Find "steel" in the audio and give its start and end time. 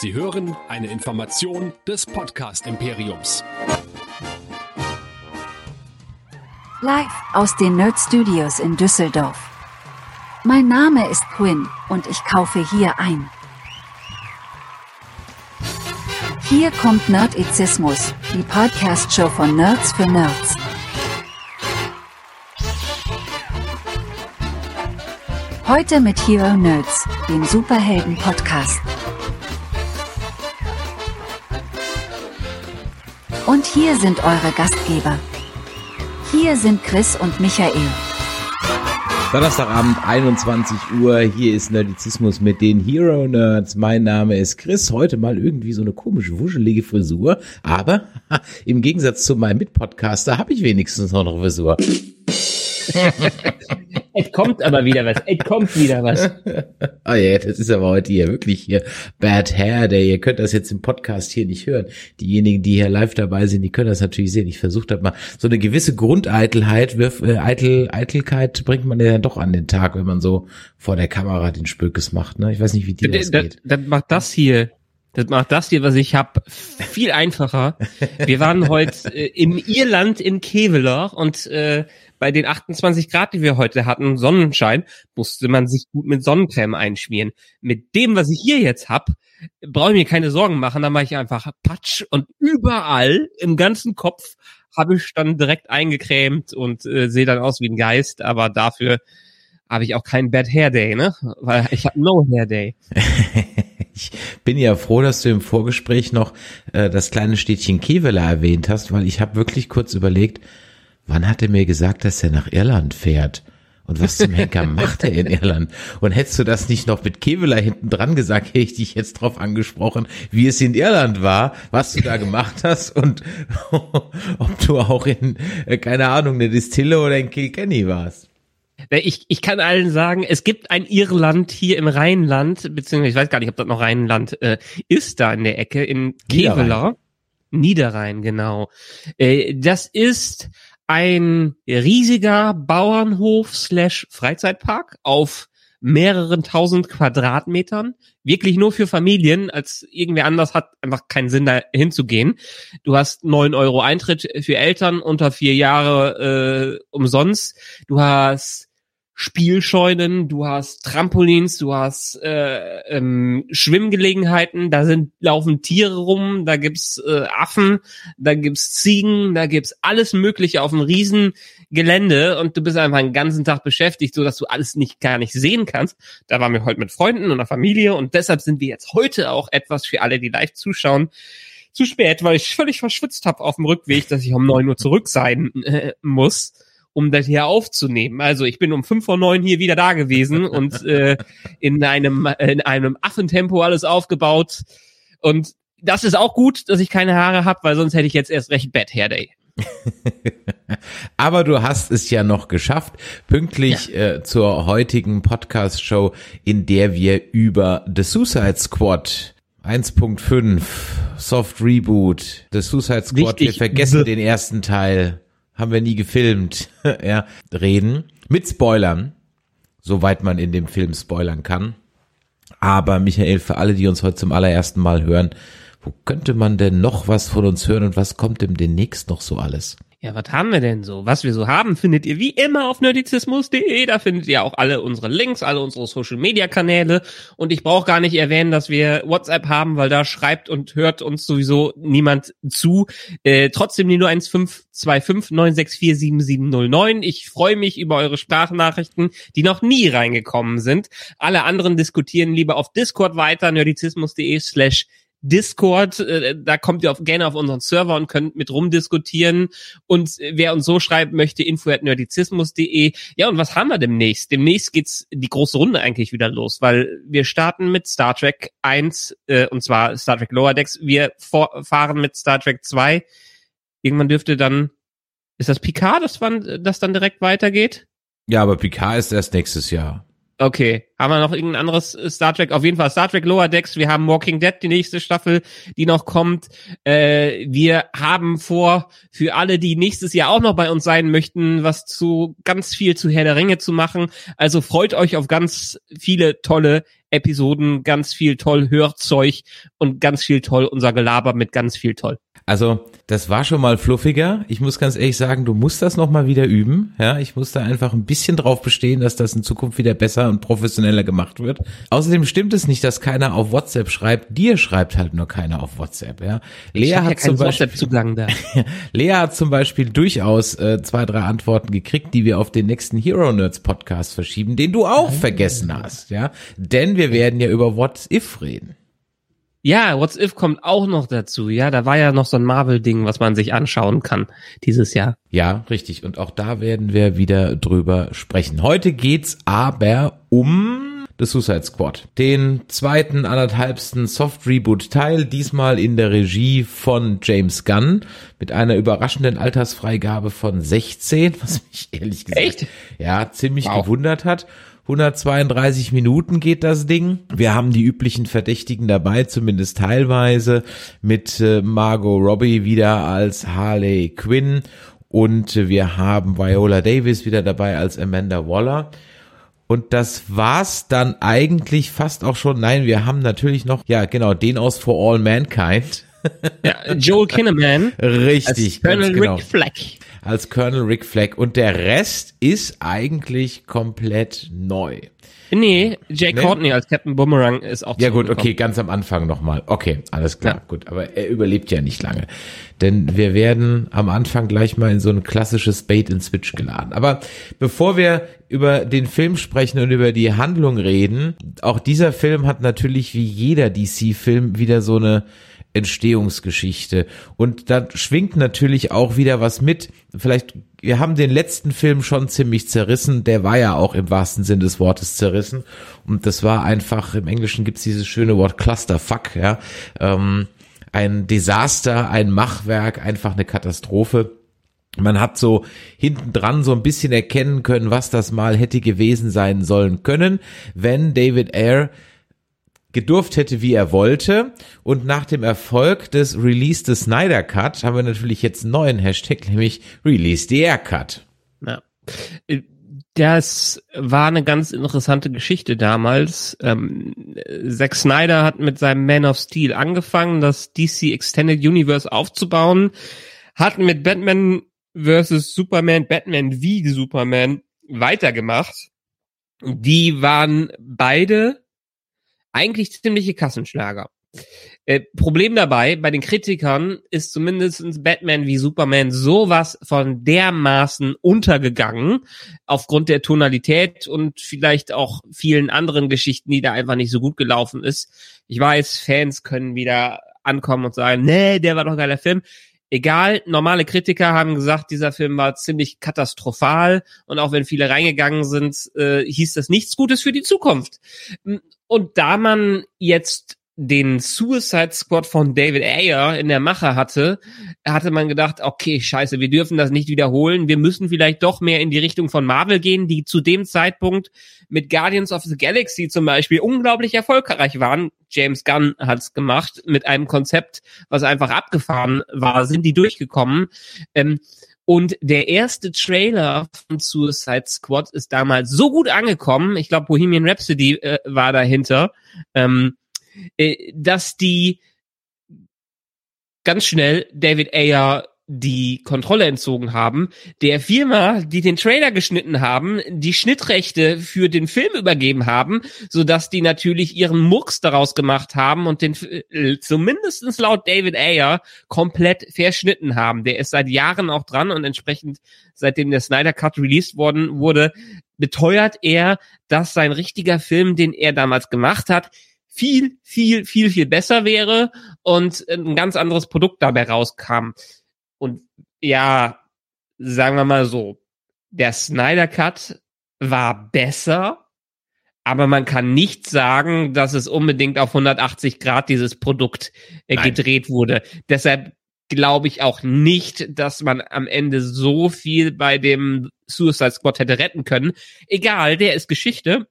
449.38-449.72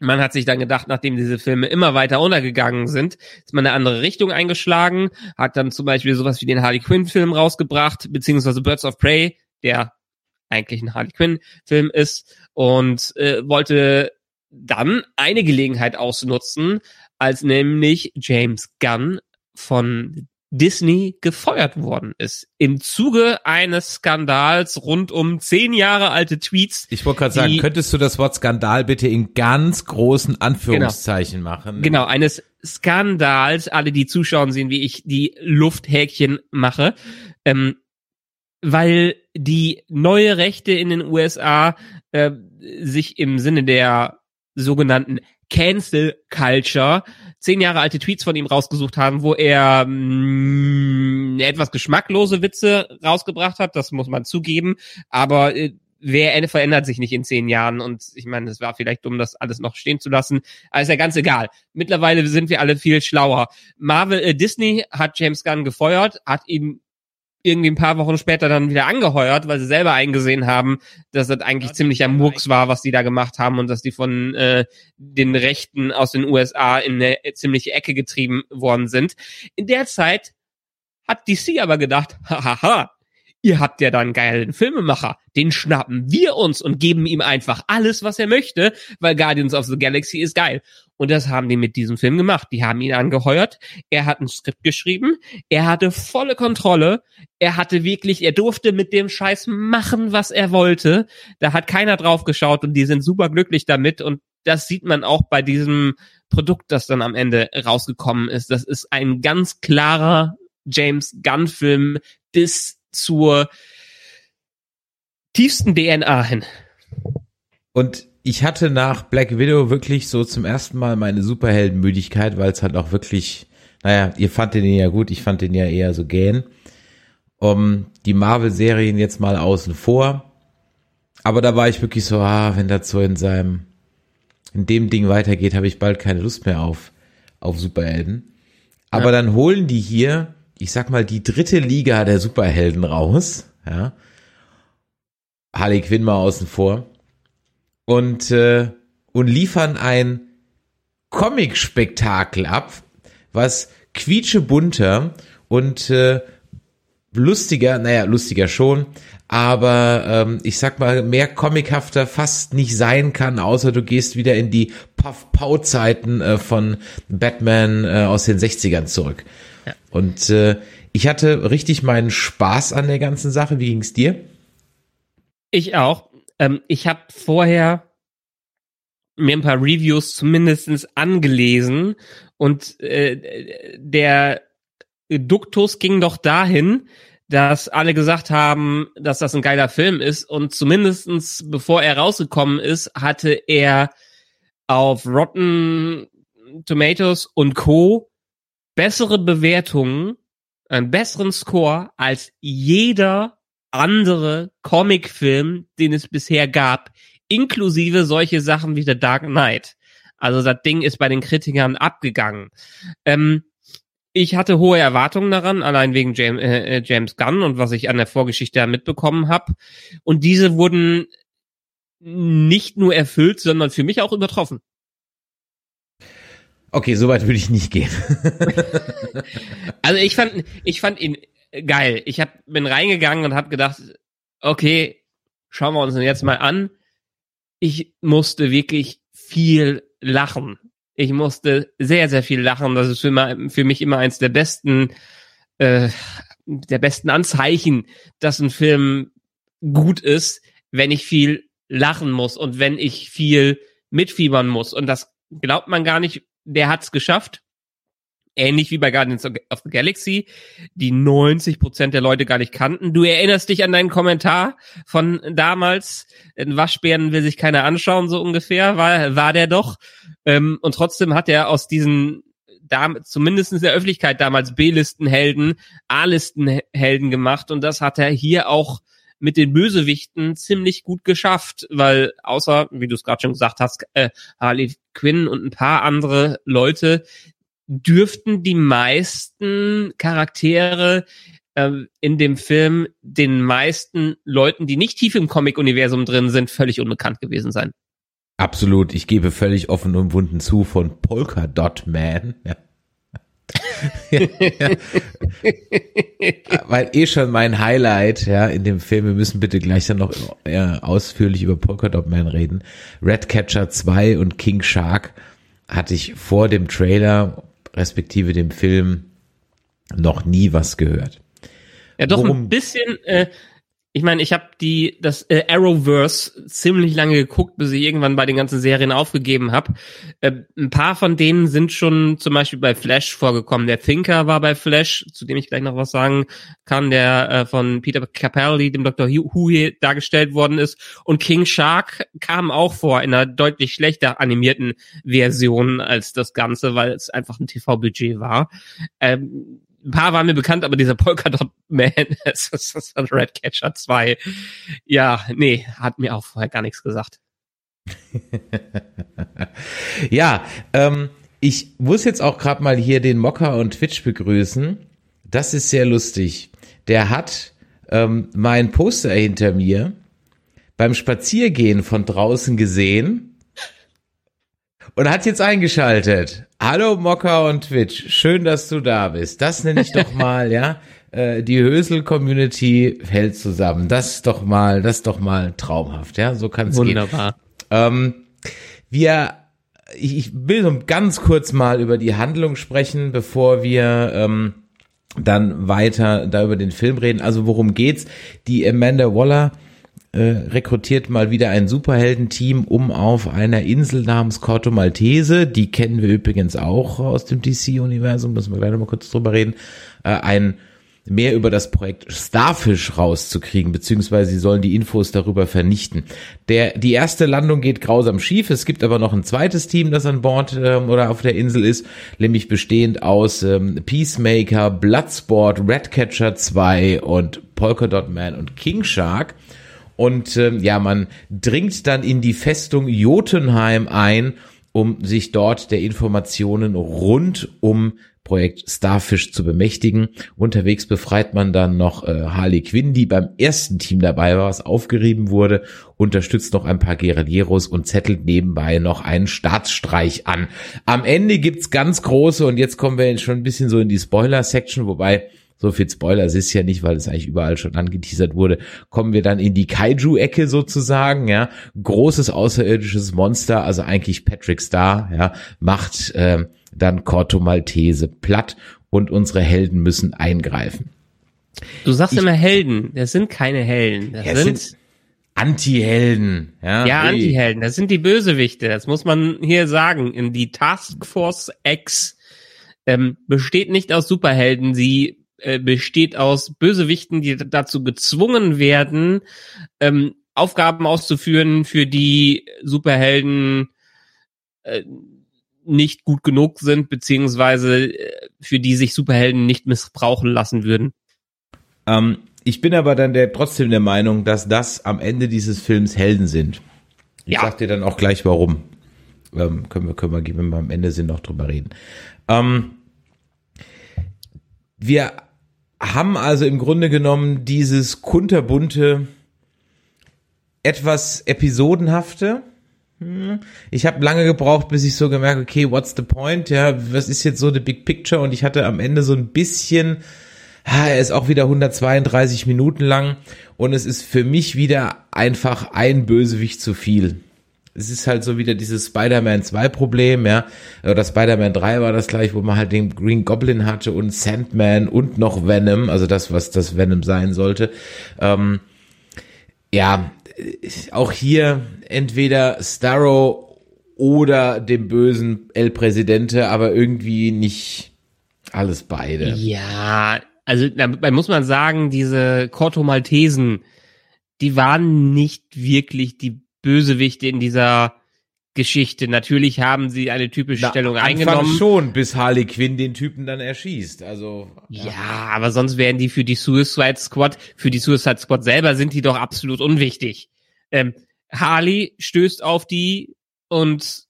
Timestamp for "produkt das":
106.28-106.86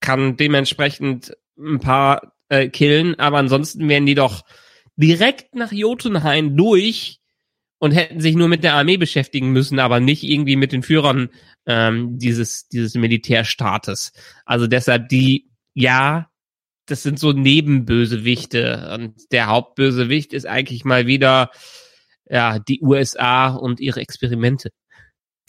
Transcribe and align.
kann 0.00 0.36
dementsprechend 0.36 1.36
ein 1.58 1.80
paar 1.80 2.34
äh, 2.48 2.68
killen, 2.68 3.18
aber 3.18 3.38
ansonsten 3.38 3.88
wären 3.88 4.06
die 4.06 4.14
doch 4.14 4.42
direkt 4.96 5.54
nach 5.54 5.72
Jotunheim 5.72 6.56
durch 6.56 7.20
und 7.78 7.92
hätten 7.92 8.20
sich 8.20 8.36
nur 8.36 8.48
mit 8.48 8.62
der 8.62 8.74
Armee 8.74 8.96
beschäftigen 8.96 9.50
müssen, 9.50 9.80
aber 9.80 9.98
nicht 9.98 10.22
irgendwie 10.22 10.56
mit 10.56 10.70
den 10.70 10.84
Führern 10.84 11.30
ähm, 11.66 12.18
dieses, 12.18 12.68
dieses 12.68 12.94
Militärstaates. 12.94 14.12
Also 14.44 14.66
deshalb 14.66 15.08
die, 15.08 15.50
ja, 15.74 16.28
das 16.86 17.02
sind 17.02 17.18
so 17.18 17.32
Nebenbösewichte 17.32 18.90
und 18.94 19.14
der 19.32 19.46
Hauptbösewicht 19.46 20.32
ist 20.32 20.46
eigentlich 20.46 20.84
mal 20.84 21.06
wieder 21.06 21.50
ja 22.28 22.58
die 22.58 22.80
USA 22.82 23.48
und 23.48 23.80
ihre 23.80 24.00
Experimente. 24.00 24.70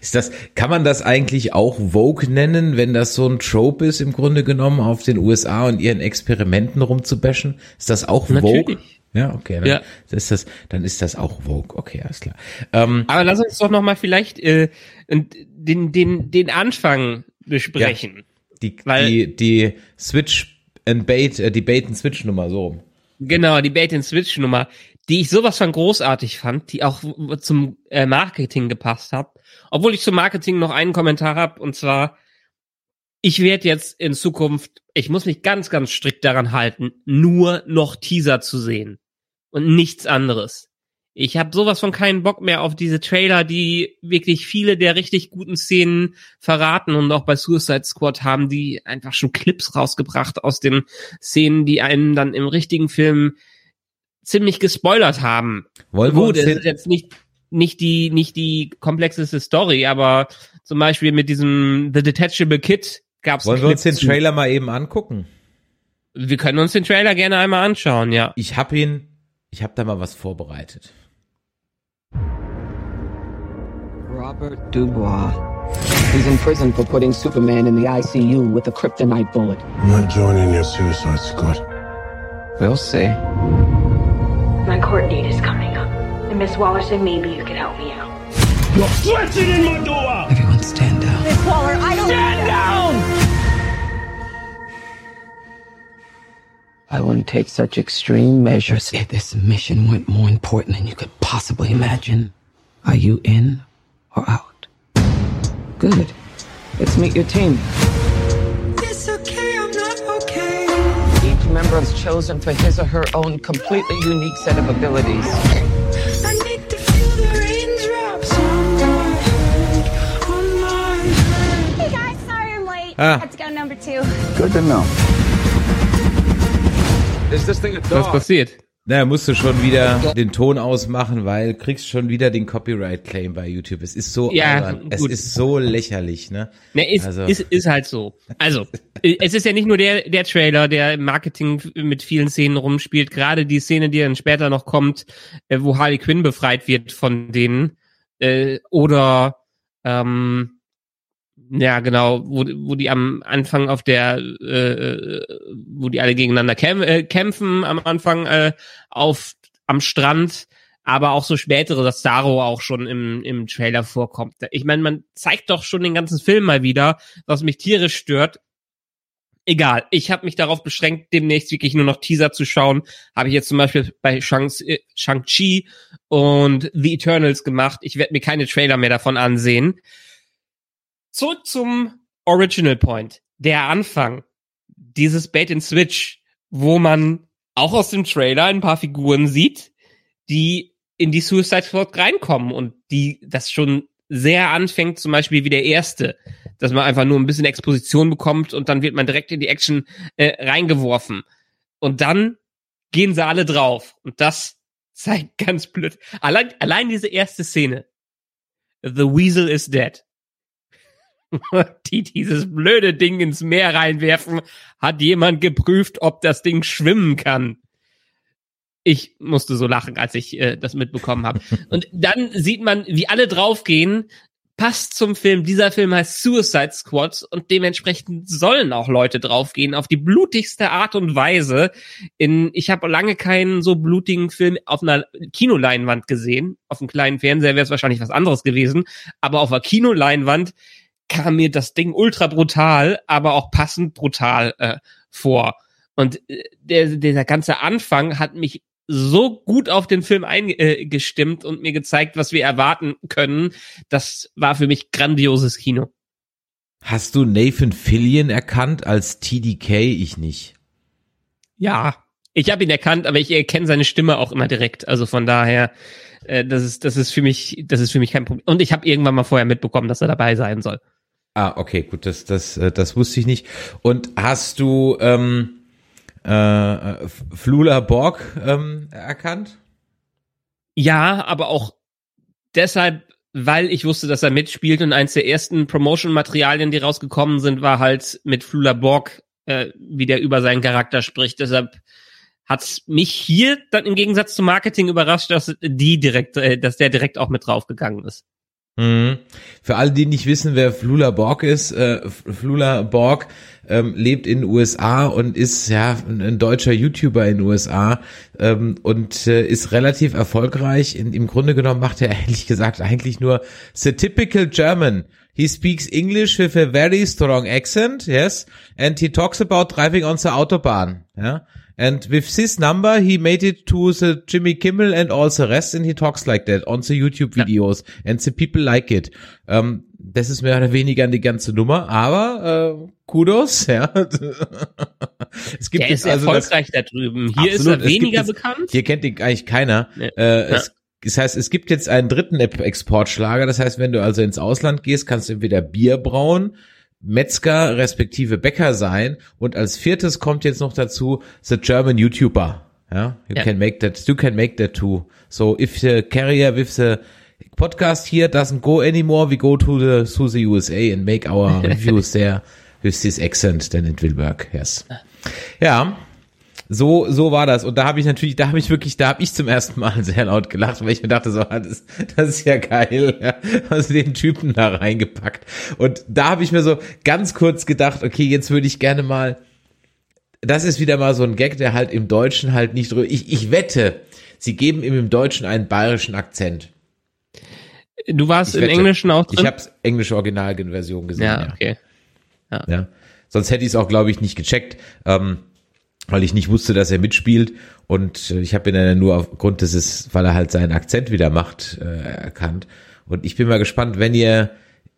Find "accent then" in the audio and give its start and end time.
363.18-363.86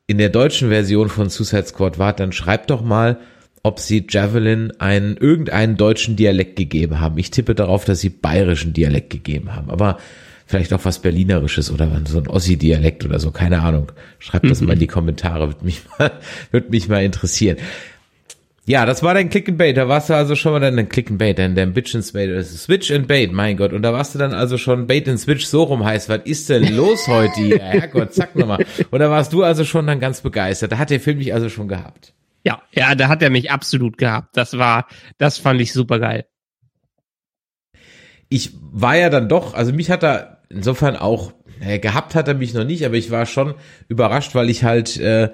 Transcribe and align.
in 0.06 0.18
der 0.18 0.28
deutschen 0.28 0.68
Version 0.68 1.08
von 1.08 1.30
Suicide 1.30 1.66
Squad 1.66 1.98
wart, 1.98 2.20
dann 2.20 2.32
schreibt 2.32 2.70
doch 2.70 2.82
mal, 2.82 3.18
ob 3.62 3.80
sie 3.80 4.06
Javelin 4.08 4.72
einen 4.78 5.16
irgendeinen 5.16 5.76
deutschen 5.78 6.16
Dialekt 6.16 6.56
gegeben 6.56 7.00
haben. 7.00 7.16
Ich 7.16 7.30
tippe 7.30 7.54
darauf, 7.54 7.86
dass 7.86 8.00
sie 8.00 8.10
bayerischen 8.10 8.74
Dialekt 8.74 9.08
gegeben 9.08 9.56
haben, 9.56 9.70
aber 9.70 9.98
vielleicht 10.46 10.74
auch 10.74 10.84
was 10.84 10.98
Berlinerisches 10.98 11.70
oder 11.70 11.90
so 12.06 12.18
ein 12.18 12.28
Ossi-Dialekt 12.28 13.06
oder 13.06 13.18
so, 13.18 13.30
keine 13.30 13.62
Ahnung. 13.62 13.92
Schreibt 14.18 14.50
das 14.50 14.60
mal 14.60 14.74
in 14.74 14.80
die 14.80 14.86
Kommentare, 14.98 15.48
würde 15.48 15.64
mich 15.64 15.80
mal, 15.98 16.12
würde 16.50 16.68
mich 16.70 16.88
mal 16.88 17.02
interessieren. 17.02 17.56
Ja, 18.66 18.86
das 18.86 19.02
war 19.02 19.12
dein 19.12 19.28
Click 19.28 19.46
and 19.48 19.58
Bait. 19.58 19.76
Da 19.76 19.88
warst 19.88 20.08
du 20.08 20.14
also 20.14 20.36
schon 20.36 20.52
mal 20.52 20.60
dann 20.60 20.78
ein 20.78 20.88
Click 20.88 21.10
and 21.10 21.18
Bait, 21.18 21.38
dann 21.38 21.54
dein 21.54 21.74
Bitch 21.74 21.94
and 21.94 22.10
Bait, 22.14 22.30
das 22.30 22.50
ist 22.50 22.62
Switch 22.62 22.90
and 22.90 23.06
Bait, 23.06 23.30
mein 23.30 23.58
Gott. 23.58 23.74
Und 23.74 23.82
da 23.82 23.92
warst 23.92 24.14
du 24.14 24.18
dann 24.18 24.32
also 24.32 24.56
schon 24.56 24.86
Bait 24.86 25.06
and 25.06 25.20
Switch 25.20 25.44
so 25.44 25.64
rum 25.64 25.84
heißt. 25.84 26.08
Was 26.08 26.20
ist 26.24 26.48
denn 26.48 26.74
los 26.74 27.06
heute? 27.06 27.40
Ja, 27.42 27.56
Herrgott, 27.58 28.14
zack 28.14 28.34
nochmal. 28.34 28.64
Und 28.90 28.98
da 29.00 29.10
warst 29.10 29.34
du 29.34 29.42
also 29.42 29.64
schon 29.64 29.86
dann 29.86 30.00
ganz 30.00 30.22
begeistert. 30.22 30.72
Da 30.72 30.78
hat 30.78 30.88
der 30.88 31.00
Film 31.00 31.18
mich 31.18 31.34
also 31.34 31.50
schon 31.50 31.68
gehabt. 31.68 32.14
Ja, 32.42 32.62
ja, 32.72 32.94
da 32.94 33.08
hat 33.08 33.22
er 33.22 33.30
mich 33.30 33.50
absolut 33.50 33.98
gehabt. 33.98 34.36
Das 34.36 34.56
war, 34.56 34.86
das 35.18 35.36
fand 35.36 35.60
ich 35.60 35.72
super 35.72 35.98
geil. 35.98 36.24
Ich 38.30 38.52
war 38.60 38.96
ja 38.96 39.10
dann 39.10 39.28
doch, 39.28 39.52
also 39.52 39.74
mich 39.74 39.90
hat 39.90 40.02
er 40.02 40.42
insofern 40.48 40.96
auch, 40.96 41.34
äh, 41.60 41.78
gehabt 41.78 42.14
hat 42.14 42.28
er 42.28 42.34
mich 42.34 42.54
noch 42.54 42.64
nicht, 42.64 42.84
aber 42.84 42.94
ich 42.94 43.10
war 43.10 43.26
schon 43.26 43.54
überrascht, 43.88 44.34
weil 44.34 44.48
ich 44.48 44.64
halt 44.64 44.96
äh, 44.96 45.30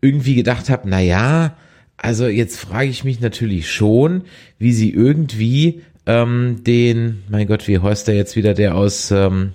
irgendwie 0.00 0.34
gedacht 0.34 0.70
habe, 0.70 0.88
na 0.88 1.00
ja, 1.00 1.56
also 1.96 2.26
jetzt 2.26 2.58
frage 2.58 2.88
ich 2.90 3.04
mich 3.04 3.20
natürlich 3.20 3.70
schon, 3.70 4.22
wie 4.58 4.72
sie 4.72 4.90
irgendwie 4.90 5.82
ähm, 6.06 6.62
den, 6.64 7.22
mein 7.28 7.46
Gott, 7.46 7.66
wie 7.68 7.78
heißt 7.78 8.08
der 8.08 8.16
jetzt 8.16 8.36
wieder, 8.36 8.54
der 8.54 8.74
aus, 8.74 9.10
ähm, 9.10 9.52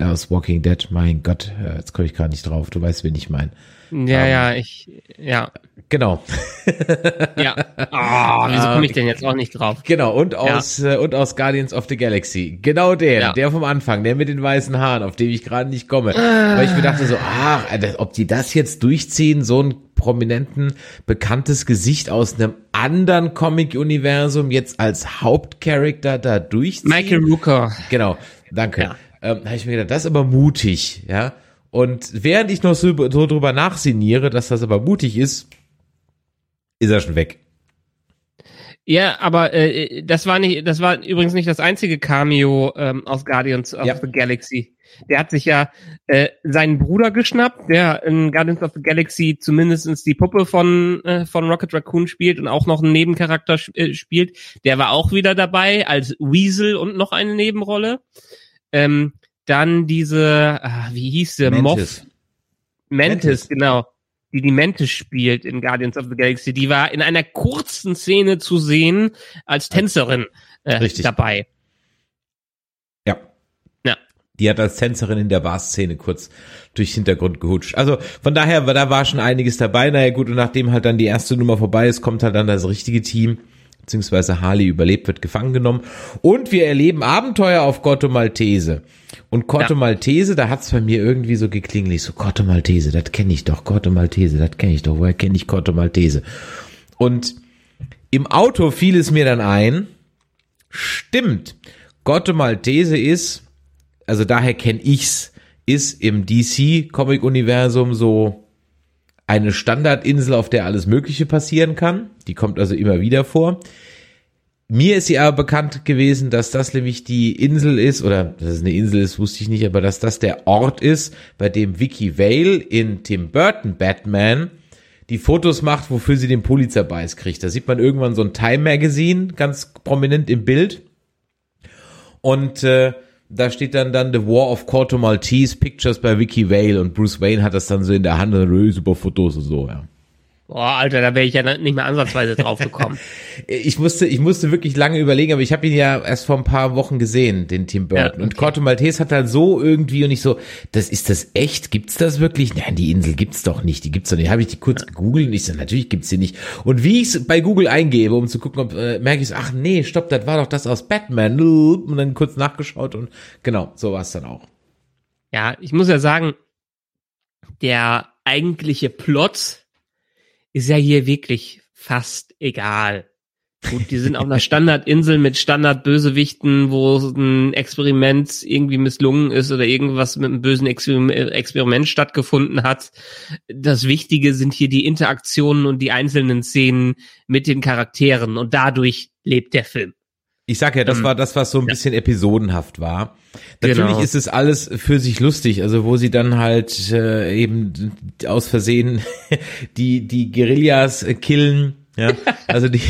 aus 0.00 0.30
Walking 0.30 0.62
Dead, 0.62 0.88
mein 0.90 1.22
Gott, 1.22 1.52
äh, 1.64 1.76
jetzt 1.76 1.92
komme 1.92 2.06
ich 2.06 2.14
gerade 2.14 2.30
nicht 2.30 2.46
drauf, 2.48 2.70
du 2.70 2.80
weißt, 2.80 3.04
wen 3.04 3.14
ich 3.14 3.30
meine. 3.30 3.50
Ja, 3.90 3.98
um, 3.98 4.06
ja, 4.06 4.54
ich, 4.54 4.90
ja. 5.18 5.50
Genau. 5.88 6.22
ja. 7.36 7.54
Oh, 7.92 8.48
wieso 8.50 8.68
komme 8.68 8.86
ich 8.86 8.92
denn 8.92 9.06
jetzt 9.06 9.24
auch 9.24 9.34
nicht 9.34 9.50
drauf? 9.52 9.82
Genau, 9.84 10.12
und 10.12 10.34
aus, 10.34 10.78
ja. 10.78 10.94
äh, 10.94 10.96
und 10.96 11.14
aus 11.14 11.36
Guardians 11.36 11.72
of 11.72 11.86
the 11.88 11.96
Galaxy. 11.96 12.58
Genau 12.60 12.94
der, 12.94 13.20
ja. 13.20 13.32
der 13.32 13.50
vom 13.50 13.62
Anfang, 13.62 14.02
der 14.02 14.16
mit 14.16 14.28
den 14.28 14.42
weißen 14.42 14.76
Haaren, 14.78 15.02
auf 15.02 15.14
dem 15.14 15.30
ich 15.30 15.44
gerade 15.44 15.70
nicht 15.70 15.88
komme. 15.88 16.16
Ah. 16.16 16.56
Weil 16.56 16.66
ich 16.66 16.74
mir 16.74 16.82
dachte 16.82 17.06
so, 17.06 17.16
ah, 17.16 17.60
ob 17.98 18.14
die 18.14 18.26
das 18.26 18.54
jetzt 18.54 18.82
durchziehen, 18.82 19.44
so 19.44 19.62
ein 19.62 19.74
prominenten, 19.94 20.72
bekanntes 21.06 21.66
Gesicht 21.66 22.10
aus 22.10 22.34
einem 22.34 22.54
anderen 22.72 23.34
Comic-Universum 23.34 24.50
jetzt 24.50 24.80
als 24.80 25.20
Hauptcharakter 25.20 26.18
da 26.18 26.40
durchziehen. 26.40 26.90
Michael 26.90 27.24
Rooker. 27.24 27.72
Genau, 27.90 28.16
danke. 28.50 28.82
Ja. 28.82 28.96
Ähm, 29.24 29.46
habe 29.46 29.56
ich 29.56 29.64
mir 29.64 29.72
gedacht, 29.72 29.90
das 29.90 30.04
ist 30.04 30.10
aber 30.10 30.22
mutig, 30.22 31.04
ja. 31.08 31.32
Und 31.70 32.10
während 32.12 32.50
ich 32.50 32.62
noch 32.62 32.74
so, 32.74 32.94
so 33.10 33.26
drüber 33.26 33.54
nachsiniere, 33.54 34.28
dass 34.28 34.48
das 34.48 34.62
aber 34.62 34.80
mutig 34.80 35.16
ist, 35.16 35.48
ist 36.78 36.90
er 36.90 37.00
schon 37.00 37.16
weg. 37.16 37.40
Ja, 38.84 39.18
aber 39.20 39.54
äh, 39.54 40.02
das 40.02 40.26
war 40.26 40.38
nicht, 40.38 40.68
das 40.68 40.80
war 40.80 41.02
übrigens 41.02 41.32
nicht 41.32 41.48
das 41.48 41.58
einzige 41.58 41.98
Cameo 41.98 42.74
ähm, 42.76 43.06
aus 43.06 43.24
Guardians 43.24 43.74
of 43.74 43.86
ja. 43.86 43.96
the 43.96 44.12
Galaxy. 44.12 44.76
Der 45.08 45.20
hat 45.20 45.30
sich 45.30 45.46
ja 45.46 45.70
äh, 46.06 46.28
seinen 46.42 46.78
Bruder 46.78 47.10
geschnappt, 47.10 47.70
der 47.70 48.02
in 48.04 48.30
Guardians 48.30 48.62
of 48.62 48.72
the 48.74 48.82
Galaxy 48.82 49.38
zumindestens 49.40 50.04
die 50.04 50.14
Puppe 50.14 50.44
von 50.44 51.02
äh, 51.04 51.24
von 51.24 51.48
Rocket 51.48 51.72
Raccoon 51.72 52.08
spielt 52.08 52.38
und 52.38 52.46
auch 52.46 52.66
noch 52.66 52.82
einen 52.82 52.92
Nebencharakter 52.92 53.58
äh, 53.72 53.94
spielt. 53.94 54.36
Der 54.64 54.76
war 54.76 54.90
auch 54.90 55.12
wieder 55.12 55.34
dabei 55.34 55.86
als 55.86 56.14
Weasel 56.20 56.76
und 56.76 56.94
noch 56.98 57.12
eine 57.12 57.34
Nebenrolle. 57.34 58.00
Ähm, 58.74 59.12
dann 59.46 59.86
diese, 59.86 60.58
ah, 60.62 60.88
wie 60.92 61.10
hieß 61.10 61.36
sie, 61.36 61.50
Mantis. 61.50 61.62
Moff 61.62 62.10
Mantis, 62.90 63.24
Mantis, 63.24 63.48
genau 63.48 63.86
die 64.34 64.42
die 64.42 64.50
Mantis 64.50 64.90
spielt 64.90 65.44
in 65.44 65.60
Guardians 65.60 65.96
of 65.96 66.06
the 66.10 66.16
Galaxy, 66.16 66.52
die 66.52 66.68
war 66.68 66.92
in 66.92 67.00
einer 67.00 67.22
kurzen 67.22 67.94
Szene 67.94 68.38
zu 68.38 68.58
sehen 68.58 69.12
als 69.46 69.68
Tänzerin 69.68 70.26
äh, 70.64 70.88
dabei. 71.02 71.46
Ja. 73.06 73.16
Ja. 73.86 73.96
Die 74.40 74.50
hat 74.50 74.58
als 74.58 74.76
Tänzerin 74.76 75.18
in 75.18 75.28
der 75.28 75.38
Bar-Szene 75.38 75.96
kurz 75.96 76.30
durch 76.74 76.94
Hintergrund 76.94 77.40
gehutscht. 77.40 77.76
Also 77.76 77.98
von 78.22 78.34
daher, 78.34 78.62
da 78.62 78.90
war 78.90 79.04
schon 79.04 79.20
einiges 79.20 79.56
dabei. 79.56 79.90
Naja 79.90 80.10
gut, 80.12 80.28
und 80.28 80.34
nachdem 80.34 80.72
halt 80.72 80.84
dann 80.84 80.98
die 80.98 81.06
erste 81.06 81.36
Nummer 81.36 81.56
vorbei 81.56 81.86
ist, 81.86 82.00
kommt 82.00 82.24
halt 82.24 82.34
dann 82.34 82.48
das 82.48 82.66
richtige 82.66 83.02
Team 83.02 83.38
beziehungsweise 83.84 84.40
Harley 84.40 84.66
überlebt, 84.66 85.06
wird 85.06 85.20
gefangen 85.20 85.52
genommen. 85.52 85.82
Und 86.22 86.52
wir 86.52 86.66
erleben 86.66 87.02
Abenteuer 87.02 87.62
auf 87.62 87.82
Corto 87.82 88.08
Maltese. 88.08 88.82
Und 89.28 89.46
Corto 89.46 89.74
ja. 89.74 89.78
Maltese, 89.78 90.34
da 90.34 90.48
hat's 90.48 90.70
bei 90.70 90.80
mir 90.80 91.02
irgendwie 91.02 91.36
so 91.36 91.48
geklingelt, 91.50 92.00
so 92.00 92.12
Corto 92.14 92.44
Maltese, 92.44 92.90
das 92.90 93.12
kenne 93.12 93.32
ich 93.32 93.44
doch, 93.44 93.64
Corto 93.64 93.90
Maltese, 93.90 94.38
das 94.38 94.56
kenne 94.56 94.72
ich 94.72 94.82
doch, 94.82 94.98
woher 94.98 95.12
kenne 95.12 95.36
ich 95.36 95.46
Corto 95.46 95.72
Maltese? 95.72 96.22
Und 96.96 97.34
im 98.10 98.26
Auto 98.26 98.70
fiel 98.70 98.96
es 98.96 99.10
mir 99.10 99.24
dann 99.24 99.40
ein, 99.40 99.86
stimmt, 100.70 101.56
Corto 102.04 102.32
Maltese 102.32 102.96
ist, 102.96 103.42
also 104.06 104.24
daher 104.24 104.54
kenne 104.54 104.80
ich's, 104.82 105.32
ist 105.66 106.00
im 106.00 106.26
DC-Comic-Universum 106.26 107.94
so 107.94 108.43
eine 109.26 109.52
Standardinsel, 109.52 110.34
auf 110.34 110.50
der 110.50 110.64
alles 110.64 110.86
Mögliche 110.86 111.26
passieren 111.26 111.76
kann. 111.76 112.10
Die 112.26 112.34
kommt 112.34 112.58
also 112.58 112.74
immer 112.74 113.00
wieder 113.00 113.24
vor. 113.24 113.60
Mir 114.68 114.96
ist 114.96 115.06
sie 115.06 115.18
aber 115.18 115.36
bekannt 115.36 115.84
gewesen, 115.84 116.30
dass 116.30 116.50
das 116.50 116.72
nämlich 116.72 117.04
die 117.04 117.32
Insel 117.32 117.78
ist, 117.78 118.02
oder 118.02 118.24
dass 118.24 118.48
es 118.48 118.60
eine 118.60 118.72
Insel 118.72 119.02
ist, 119.02 119.18
wusste 119.18 119.42
ich 119.42 119.48
nicht, 119.48 119.64
aber 119.64 119.80
dass 119.80 120.00
das 120.00 120.18
der 120.18 120.46
Ort 120.46 120.80
ist, 120.80 121.14
bei 121.36 121.48
dem 121.48 121.78
Vicky 121.78 122.18
Vale 122.18 122.56
in 122.56 123.02
Tim 123.02 123.30
Burton 123.30 123.76
Batman 123.76 124.50
die 125.10 125.18
Fotos 125.18 125.60
macht, 125.60 125.90
wofür 125.90 126.16
sie 126.16 126.28
den 126.28 126.42
Pulitzer-Preis 126.42 127.16
kriegt. 127.16 127.42
Da 127.42 127.50
sieht 127.50 127.68
man 127.68 127.78
irgendwann 127.78 128.14
so 128.14 128.22
ein 128.22 128.32
Time 128.32 128.64
Magazine 128.64 129.28
ganz 129.28 129.72
prominent 129.84 130.30
im 130.30 130.46
Bild. 130.46 130.82
Und 132.22 132.64
äh, 132.64 132.94
da 133.28 133.50
steht 133.50 133.74
dann 133.74 133.92
dann 133.92 134.12
The 134.12 134.26
War 134.26 134.50
of 134.50 134.66
Corto 134.66 134.98
Maltese, 134.98 135.56
Pictures 135.56 135.98
by 135.98 136.18
Vicky 136.18 136.50
Vale 136.50 136.80
und 136.80 136.94
Bruce 136.94 137.20
Wayne 137.20 137.42
hat 137.42 137.54
das 137.54 137.66
dann 137.66 137.84
so 137.84 137.92
in 137.92 138.02
der 138.02 138.18
Hand 138.18 138.34
und 138.34 138.68
äh, 138.68 138.70
super 138.70 138.94
Fotos 138.94 139.36
und 139.36 139.42
so, 139.42 139.68
ja. 139.68 139.84
Boah, 140.46 140.76
Alter, 140.76 141.00
da 141.00 141.14
wäre 141.14 141.24
ich 141.24 141.32
ja 141.32 141.42
nicht 141.42 141.74
mehr 141.74 141.86
ansatzweise 141.86 142.36
drauf 142.36 142.58
gekommen. 142.58 142.98
Ich 143.48 143.80
musste, 143.80 144.06
ich 144.06 144.20
musste 144.20 144.52
wirklich 144.52 144.76
lange 144.76 145.00
überlegen, 145.00 145.32
aber 145.32 145.42
ich 145.42 145.52
habe 145.52 145.66
ihn 145.66 145.72
ja 145.72 145.98
erst 145.98 146.26
vor 146.26 146.36
ein 146.38 146.44
paar 146.44 146.76
Wochen 146.76 147.00
gesehen, 147.00 147.48
den 147.48 147.66
Tim 147.66 147.88
Burton. 147.88 148.04
Ja, 148.04 148.12
okay. 148.12 148.22
Und 148.22 148.36
Corto 148.36 148.60
Maltese 148.60 149.00
hat 149.00 149.10
halt 149.10 149.28
so 149.28 149.60
irgendwie 149.60 150.04
und 150.04 150.12
ich 150.12 150.22
so, 150.22 150.38
das 150.70 150.88
ist 150.88 151.10
das 151.10 151.32
echt? 151.34 151.72
Gibt's 151.72 151.96
das 151.96 152.20
wirklich? 152.20 152.54
Nein, 152.54 152.76
die 152.76 152.92
Insel 152.92 153.14
gibt's 153.14 153.42
doch 153.42 153.64
nicht. 153.64 153.82
Die 153.84 153.90
gibt's 153.90 154.10
doch 154.10 154.16
nicht. 154.16 154.30
Habe 154.30 154.42
ich 154.42 154.46
die 154.48 154.58
kurz 154.58 154.86
gegoogelt 154.86 155.26
und 155.26 155.32
ich 155.32 155.44
so, 155.44 155.52
natürlich 155.52 155.88
gibt's 155.88 156.10
die 156.10 156.18
nicht. 156.18 156.36
Und 156.62 156.84
wie 156.84 157.02
ich 157.02 157.26
bei 157.26 157.40
Google 157.40 157.66
eingebe, 157.66 158.14
um 158.14 158.28
zu 158.28 158.38
gucken, 158.38 158.60
ob 158.60 158.72
äh, 158.74 159.00
merke 159.00 159.22
ich 159.22 159.28
so, 159.28 159.34
ach 159.34 159.52
nee, 159.52 159.82
stopp, 159.82 160.08
das 160.10 160.28
war 160.28 160.36
doch 160.36 160.46
das 160.46 160.68
aus 160.68 160.86
Batman. 160.86 161.40
Und 161.40 161.96
dann 161.96 162.14
kurz 162.14 162.36
nachgeschaut 162.36 162.94
und 162.94 163.10
genau, 163.42 163.72
so 163.74 163.92
war 163.92 164.02
es 164.02 164.12
dann 164.12 164.26
auch. 164.26 164.46
Ja, 165.32 165.56
ich 165.60 165.72
muss 165.72 165.88
ja 165.88 165.98
sagen, 165.98 166.34
der 167.62 168.06
eigentliche 168.24 168.90
Plot 168.90 169.63
ist 170.54 170.68
ja 170.68 170.76
hier 170.76 171.04
wirklich 171.04 171.60
fast 171.74 172.34
egal. 172.38 173.10
Gut, 173.70 173.90
die 173.90 173.98
sind 173.98 174.16
auf 174.16 174.24
einer 174.24 174.40
Standardinsel 174.40 175.18
mit 175.18 175.36
Standardbösewichten, 175.36 176.70
wo 176.70 176.98
ein 176.98 177.52
Experiment 177.54 178.42
irgendwie 178.42 178.78
misslungen 178.78 179.30
ist 179.30 179.50
oder 179.50 179.64
irgendwas 179.64 180.16
mit 180.16 180.26
einem 180.26 180.42
bösen 180.42 180.68
Exper- 180.68 181.30
Experiment 181.30 181.88
stattgefunden 181.88 182.62
hat. 182.62 182.92
Das 183.48 183.88
Wichtige 183.88 184.32
sind 184.32 184.54
hier 184.54 184.68
die 184.68 184.86
Interaktionen 184.86 185.66
und 185.66 185.80
die 185.80 185.92
einzelnen 185.92 186.42
Szenen 186.42 186.94
mit 187.26 187.46
den 187.46 187.60
Charakteren 187.60 188.36
und 188.36 188.54
dadurch 188.54 189.10
lebt 189.24 189.54
der 189.54 189.64
Film. 189.64 189.94
Ich 190.46 190.58
sag 190.58 190.76
ja, 190.76 190.84
das 190.84 190.98
Ähm, 190.98 191.04
war 191.04 191.14
das, 191.14 191.34
was 191.36 191.50
so 191.50 191.58
ein 191.58 191.66
ja. 191.66 191.72
bisschen 191.72 191.94
episodenhaft 191.94 192.78
war. 192.78 193.16
Natürlich 193.62 193.78
Genau. 193.78 194.00
ist 194.00 194.14
es 194.14 194.28
alles 194.28 194.70
für 194.76 195.00
sich 195.00 195.18
lustig, 195.20 195.62
also 195.62 195.84
wo 195.84 195.96
sie 195.96 196.10
dann 196.10 196.36
halt 196.38 196.92
äh, 196.92 197.34
eben 197.34 197.92
aus 198.26 198.48
Versehen 198.48 199.00
die 199.78 200.06
die 200.06 200.30
Guerillas 200.30 201.02
äh, 201.02 201.14
killen, 201.14 201.76
ja, 201.96 202.12
also 202.46 202.68
die 202.68 202.82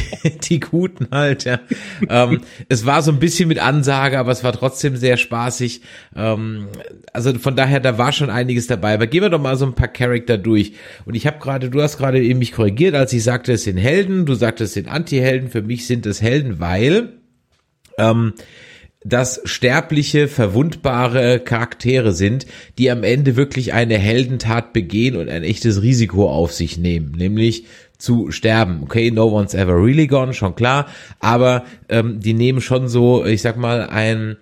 die 0.43 0.59
Guten 0.61 1.07
halt, 1.13 1.45
ja. 1.45 1.61
Ähm, 2.09 2.41
es 2.69 2.87
war 2.87 3.03
so 3.03 3.13
ein 3.13 3.21
bisschen 3.21 3.49
mit 3.49 3.61
Ansage, 3.61 4.19
aber 4.19 4.33
es 4.33 4.43
war 4.43 4.53
trotzdem 4.53 4.97
sehr 4.97 5.17
spaßig. 5.17 5.81
Ähm, 6.17 6.67
also 7.13 7.33
von 7.39 7.55
daher, 7.55 7.79
da 7.81 7.97
war 7.99 8.11
schon 8.13 8.31
einiges 8.31 8.67
dabei. 8.67 8.95
Aber 8.95 9.07
gehen 9.07 9.23
wir 9.23 9.31
doch 9.31 9.41
mal 9.41 9.57
so 9.57 9.65
ein 9.67 9.75
paar 9.75 9.89
Charakter 9.89 10.39
durch. 10.39 10.73
Und 11.05 11.15
ich 11.15 11.27
habe 11.27 11.39
gerade, 11.39 11.71
du 11.71 11.81
hast 11.81 11.99
gerade 11.99 12.21
eben 12.21 12.41
mich 12.41 12.53
korrigiert, 12.53 12.95
als 12.97 13.13
ich 13.13 13.23
sagte, 13.23 13.53
es 13.53 13.63
sind 13.65 13.77
Helden. 13.77 14.27
Du 14.27 14.35
sagtest, 14.35 14.71
es 14.71 14.75
sind 14.75 14.89
Anti-Helden. 14.89 15.51
Für 15.51 15.63
mich 15.63 15.87
sind 15.87 16.05
es 16.07 16.21
Helden, 16.21 16.59
weil 16.59 17.13
ähm, 17.99 18.35
das 19.07 19.43
sterbliche, 19.45 20.29
verwundbare 20.29 21.39
Charaktere 21.41 22.13
sind, 22.13 22.47
die 22.79 22.91
am 22.91 23.03
Ende 23.03 23.37
wirklich 23.37 23.75
eine 23.75 23.99
Heldentat 23.99 24.73
begehen 24.73 25.17
und 25.17 25.29
ein 25.29 25.43
echtes 25.45 25.83
Risiko 25.83 26.31
auf 26.31 26.53
sich 26.53 26.79
nehmen, 26.79 27.13
nämlich 27.13 27.65
zu 27.99 28.31
sterben. 28.31 28.81
Okay, 28.83 29.11
no 29.11 29.27
one's 29.27 29.55
ever 29.55 29.77
really 29.77 30.07
gone, 30.07 30.33
schon 30.33 30.55
klar, 30.55 30.87
aber 31.21 31.65
ähm, 31.91 32.21
die 32.21 32.33
nehmen 32.33 32.61
schon 32.63 32.89
so, 32.89 33.25
ich 33.27 33.43
sag 33.43 33.57
mal, 33.59 33.89
ein 33.89 34.37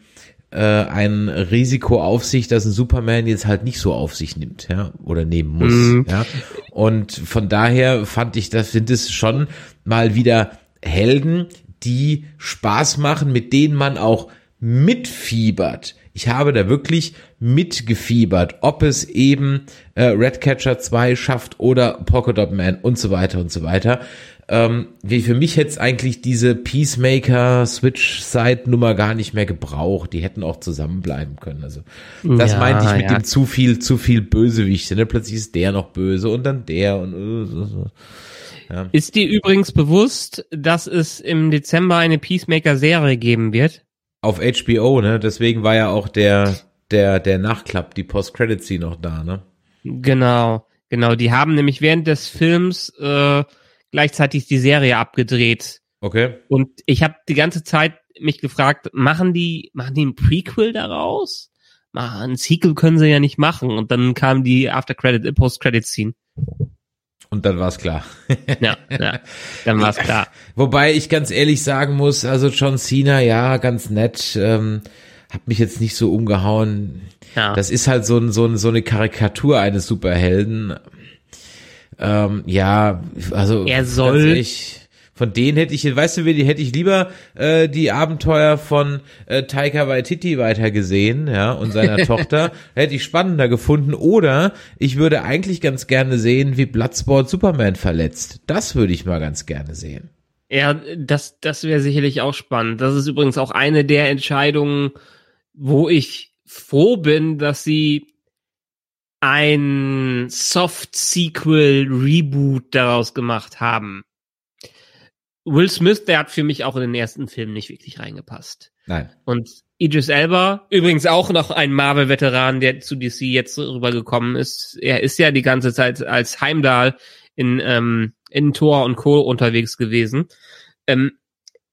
äh, 0.53 0.59
ein 0.59 1.29
Risiko 1.31 2.03
auf 2.03 2.25
sich, 2.25 2.47
das 2.47 2.67
ein 2.67 2.73
Superman 2.73 3.27
jetzt 3.27 3.47
halt 3.47 3.65
nicht 3.65 3.79
so 3.79 3.95
auf 3.95 4.15
sich 4.15 4.37
nimmt, 4.37 4.69
ja, 4.71 4.93
oder 5.03 5.25
nehmen 5.25 5.51
muss, 5.51 5.73
Mhm. 5.73 6.07
ja. 6.09 6.27
Und 6.71 7.11
von 7.13 7.49
daher 7.49 8.05
fand 8.07 8.37
ich, 8.37 8.51
das 8.51 8.71
sind 8.71 8.91
es 8.91 9.11
schon 9.11 9.49
mal 9.85 10.15
wieder 10.15 10.53
Helden, 10.83 11.47
die 11.85 12.25
Spaß 12.39 12.99
machen, 12.99 13.33
mit 13.33 13.53
denen 13.53 13.75
man 13.75 13.99
auch 13.99 14.29
mitfiebert. 14.61 15.97
Ich 16.15 16.29
habe 16.29 16.53
da 16.53 16.69
wirklich 16.69 17.15
mitgefiebert, 17.41 18.57
ob 18.61 18.83
es 18.83 19.05
eben 19.05 19.63
äh, 19.95 20.05
Redcatcher 20.05 20.79
2 20.79 21.17
schafft 21.17 21.59
oder 21.59 21.95
Polkadot 22.05 22.53
Man 22.53 22.77
und 22.77 22.99
so 22.99 23.11
weiter 23.11 23.41
und 23.41 23.51
so 23.51 23.63
weiter. 23.63 24.01
Ähm, 24.49 24.89
wie 25.03 25.23
für 25.23 25.35
mich 25.35 25.57
hätte 25.57 25.71
es 25.71 25.79
eigentlich 25.79 26.21
diese 26.21 26.55
Peacemaker 26.55 27.65
Switch 27.65 28.21
Side 28.21 28.63
Nummer 28.67 28.95
gar 28.95 29.15
nicht 29.15 29.33
mehr 29.33 29.47
gebraucht. 29.47 30.13
Die 30.13 30.21
hätten 30.21 30.43
auch 30.43 30.61
zusammenbleiben 30.61 31.37
können. 31.37 31.65
Also 31.65 31.81
das 32.23 32.53
Ja, 32.53 32.59
meinte 32.59 32.85
ich 32.85 32.93
mit 32.93 33.11
ja. 33.11 33.19
dem 33.19 33.25
zu 33.25 33.47
viel, 33.47 33.79
zu 33.79 33.97
viel 33.97 34.21
Bösewichte. 34.21 34.95
Ne? 34.95 35.07
Plötzlich 35.07 35.37
ist 35.37 35.55
der 35.55 35.73
noch 35.73 35.89
böse 35.89 36.29
und 36.29 36.45
dann 36.45 36.67
der 36.67 36.99
und 36.99 37.15
äh, 37.15 37.47
so, 37.47 37.65
so. 37.65 37.87
Ist 38.93 39.15
dir 39.15 39.29
übrigens 39.29 39.73
bewusst, 39.73 40.47
dass 40.51 40.87
es 40.87 41.21
im 41.21 41.51
Dezember 41.51 41.97
eine 41.97 42.19
Peacemaker-Serie 42.19 43.17
geben 43.17 43.53
wird? 43.53 43.85
auf 44.23 44.41
HBO, 44.41 45.01
ne? 45.01 45.21
Deswegen 45.21 45.63
war 45.63 45.75
ja 45.75 45.91
auch 45.91 46.09
der 46.09 46.57
der 46.91 47.21
der 47.21 47.39
Nachklapp, 47.39 47.95
die 47.95 48.05
Post-Credit-Scene 48.05 48.81
noch 48.81 48.97
da, 48.97 49.23
ne? 49.23 49.43
Genau, 49.85 50.67
genau. 50.89 51.15
Die 51.17 51.33
haben 51.33 51.55
nämlich 51.55 51.83
während 51.83 52.07
des 52.07 52.29
Films 52.29 52.89
äh, 53.01 53.45
gleichzeitig 53.91 54.47
die 54.47 54.59
Serie 54.59 54.97
abgedreht. 54.97 55.81
Okay. 56.01 56.39
Und 56.49 56.81
ich 56.87 57.03
habe 57.03 57.17
die 57.29 57.35
ganze 57.35 57.65
Zeit 57.65 57.95
mich 58.21 58.41
gefragt, 58.41 58.91
machen 58.93 59.35
die, 59.35 59.71
machen 59.75 59.95
die 59.95 60.07
ein 60.07 60.15
Prequel 60.15 60.73
daraus? 60.73 61.51
Ein 61.93 62.37
Sequel 62.37 62.75
können 62.75 62.99
sie 62.99 63.09
ja 63.09 63.21
nicht 63.21 63.39
machen. 63.39 63.71
Und 63.71 63.91
dann 63.91 64.15
kam 64.15 64.45
die 64.45 64.71
After 64.71 64.95
Credit, 64.95 65.35
Post 65.35 65.61
Credit 65.61 65.85
Scene. 65.85 66.15
Und 67.33 67.47
dann 67.47 67.59
war's 67.59 67.79
klar. 67.79 68.05
Ja, 68.61 68.77
ja. 68.91 69.21
Dann 69.65 69.81
war's 69.81 69.97
klar. 69.97 70.27
Wobei 70.55 70.93
ich 70.93 71.09
ganz 71.09 71.31
ehrlich 71.31 71.63
sagen 71.65 71.95
muss, 71.97 72.27
also 72.27 72.49
John 72.49 72.77
Cena, 72.77 73.21
ja, 73.21 73.57
ganz 73.57 73.89
nett, 73.89 74.37
ähm, 74.39 74.83
hat 75.33 75.49
mich 75.49 75.59
jetzt 75.59 75.81
nicht 75.81 75.97
so 75.97 76.13
umgehauen. 76.13 77.01
Ja. 77.35 77.55
Das 77.55 77.71
ist 77.71 77.89
halt 77.89 78.05
so, 78.05 78.19
ein, 78.19 78.33
so, 78.33 78.45
ein, 78.45 78.59
so 78.59 78.69
eine 78.69 78.83
Karikatur 78.83 79.59
eines 79.59 79.87
Superhelden. 79.87 80.75
Ähm, 81.99 82.43
ja, 82.45 83.03
also 83.31 83.65
Er 83.65 83.87
soll- 83.87 84.27
ehrlich, 84.27 84.82
von 85.23 85.33
denen 85.33 85.57
hätte 85.57 85.73
ich, 85.73 85.95
weißt 85.95 86.17
du, 86.17 86.25
die 86.25 86.45
hätte 86.45 86.63
ich 86.63 86.75
lieber 86.75 87.13
äh, 87.37 87.69
die 87.69 87.93
Abenteuer 87.93 88.59
von 88.59 89.03
äh, 89.27 89.45
Taika 89.45 89.87
Waititi 89.87 90.37
weitergesehen, 90.37 91.29
ja, 91.29 91.53
und 91.53 91.71
seiner 91.71 91.99
Tochter, 92.07 92.51
hätte 92.75 92.97
ich 92.97 93.05
spannender 93.05 93.49
gefunden. 93.49 93.95
Oder 93.95 94.53
ich 94.81 94.97
würde 94.97 95.23
eigentlich 95.23 95.61
ganz 95.61 95.87
gerne 95.87 96.19
sehen, 96.19 96.57
wie 96.57 96.67
Bloodsport 96.67 97.31
Superman 97.31 97.77
verletzt. 97.77 98.41
Das 98.49 98.75
würde 98.75 98.93
ich 98.93 99.05
mal 99.05 99.21
ganz 99.21 99.47
gerne 99.47 99.77
sehen. 99.77 100.11
Ja, 100.51 100.75
das, 100.75 101.39
das 101.39 101.63
wäre 101.63 101.79
sicherlich 101.79 102.21
auch 102.21 102.35
spannend. 102.35 102.81
Das 102.81 102.97
ist 102.97 103.07
übrigens 103.07 103.39
auch 103.39 103.53
eine 103.53 103.85
der 103.85 104.11
Entscheidungen, 104.11 104.91
wo 105.55 105.89
ich 105.89 106.33
froh 106.47 106.97
bin, 106.97 107.39
dass 107.39 107.63
sie 107.63 108.09
ein 109.21 110.27
Soft-Sequel-Reboot 110.29 112.75
daraus 112.75 113.15
gemacht 113.15 113.61
haben. 113.61 114.03
Will 115.45 115.69
Smith, 115.69 116.05
der 116.05 116.19
hat 116.19 116.31
für 116.31 116.45
mich 116.45 116.65
auch 116.65 116.77
in 116.77 116.83
den 116.83 116.95
ersten 116.95 117.29
Film 117.29 117.53
nicht 117.53 117.69
wirklich 117.69 117.99
reingepasst. 117.99 118.73
Nein. 118.87 119.11
Und 119.25 119.49
Idris 119.79 120.09
Elba, 120.09 120.67
übrigens 120.71 121.07
auch 121.07 121.31
noch 121.31 121.51
ein 121.51 121.73
Marvel-Veteran, 121.73 122.61
der 122.61 122.81
zu 122.81 122.95
DC 122.95 123.23
jetzt 123.23 123.59
rübergekommen 123.59 124.37
ist. 124.37 124.79
Er 124.81 125.03
ist 125.03 125.19
ja 125.19 125.33
die 125.33 125.43
ganze 125.43 125.73
Zeit 125.73 126.05
als 126.05 126.41
Heimdall 126.41 126.97
in, 127.35 127.61
ähm, 127.65 128.13
in 128.31 128.53
Thor 128.53 128.85
und 128.85 128.97
Co. 128.97 129.21
unterwegs 129.21 129.77
gewesen. 129.77 130.29
Ähm, 130.87 131.13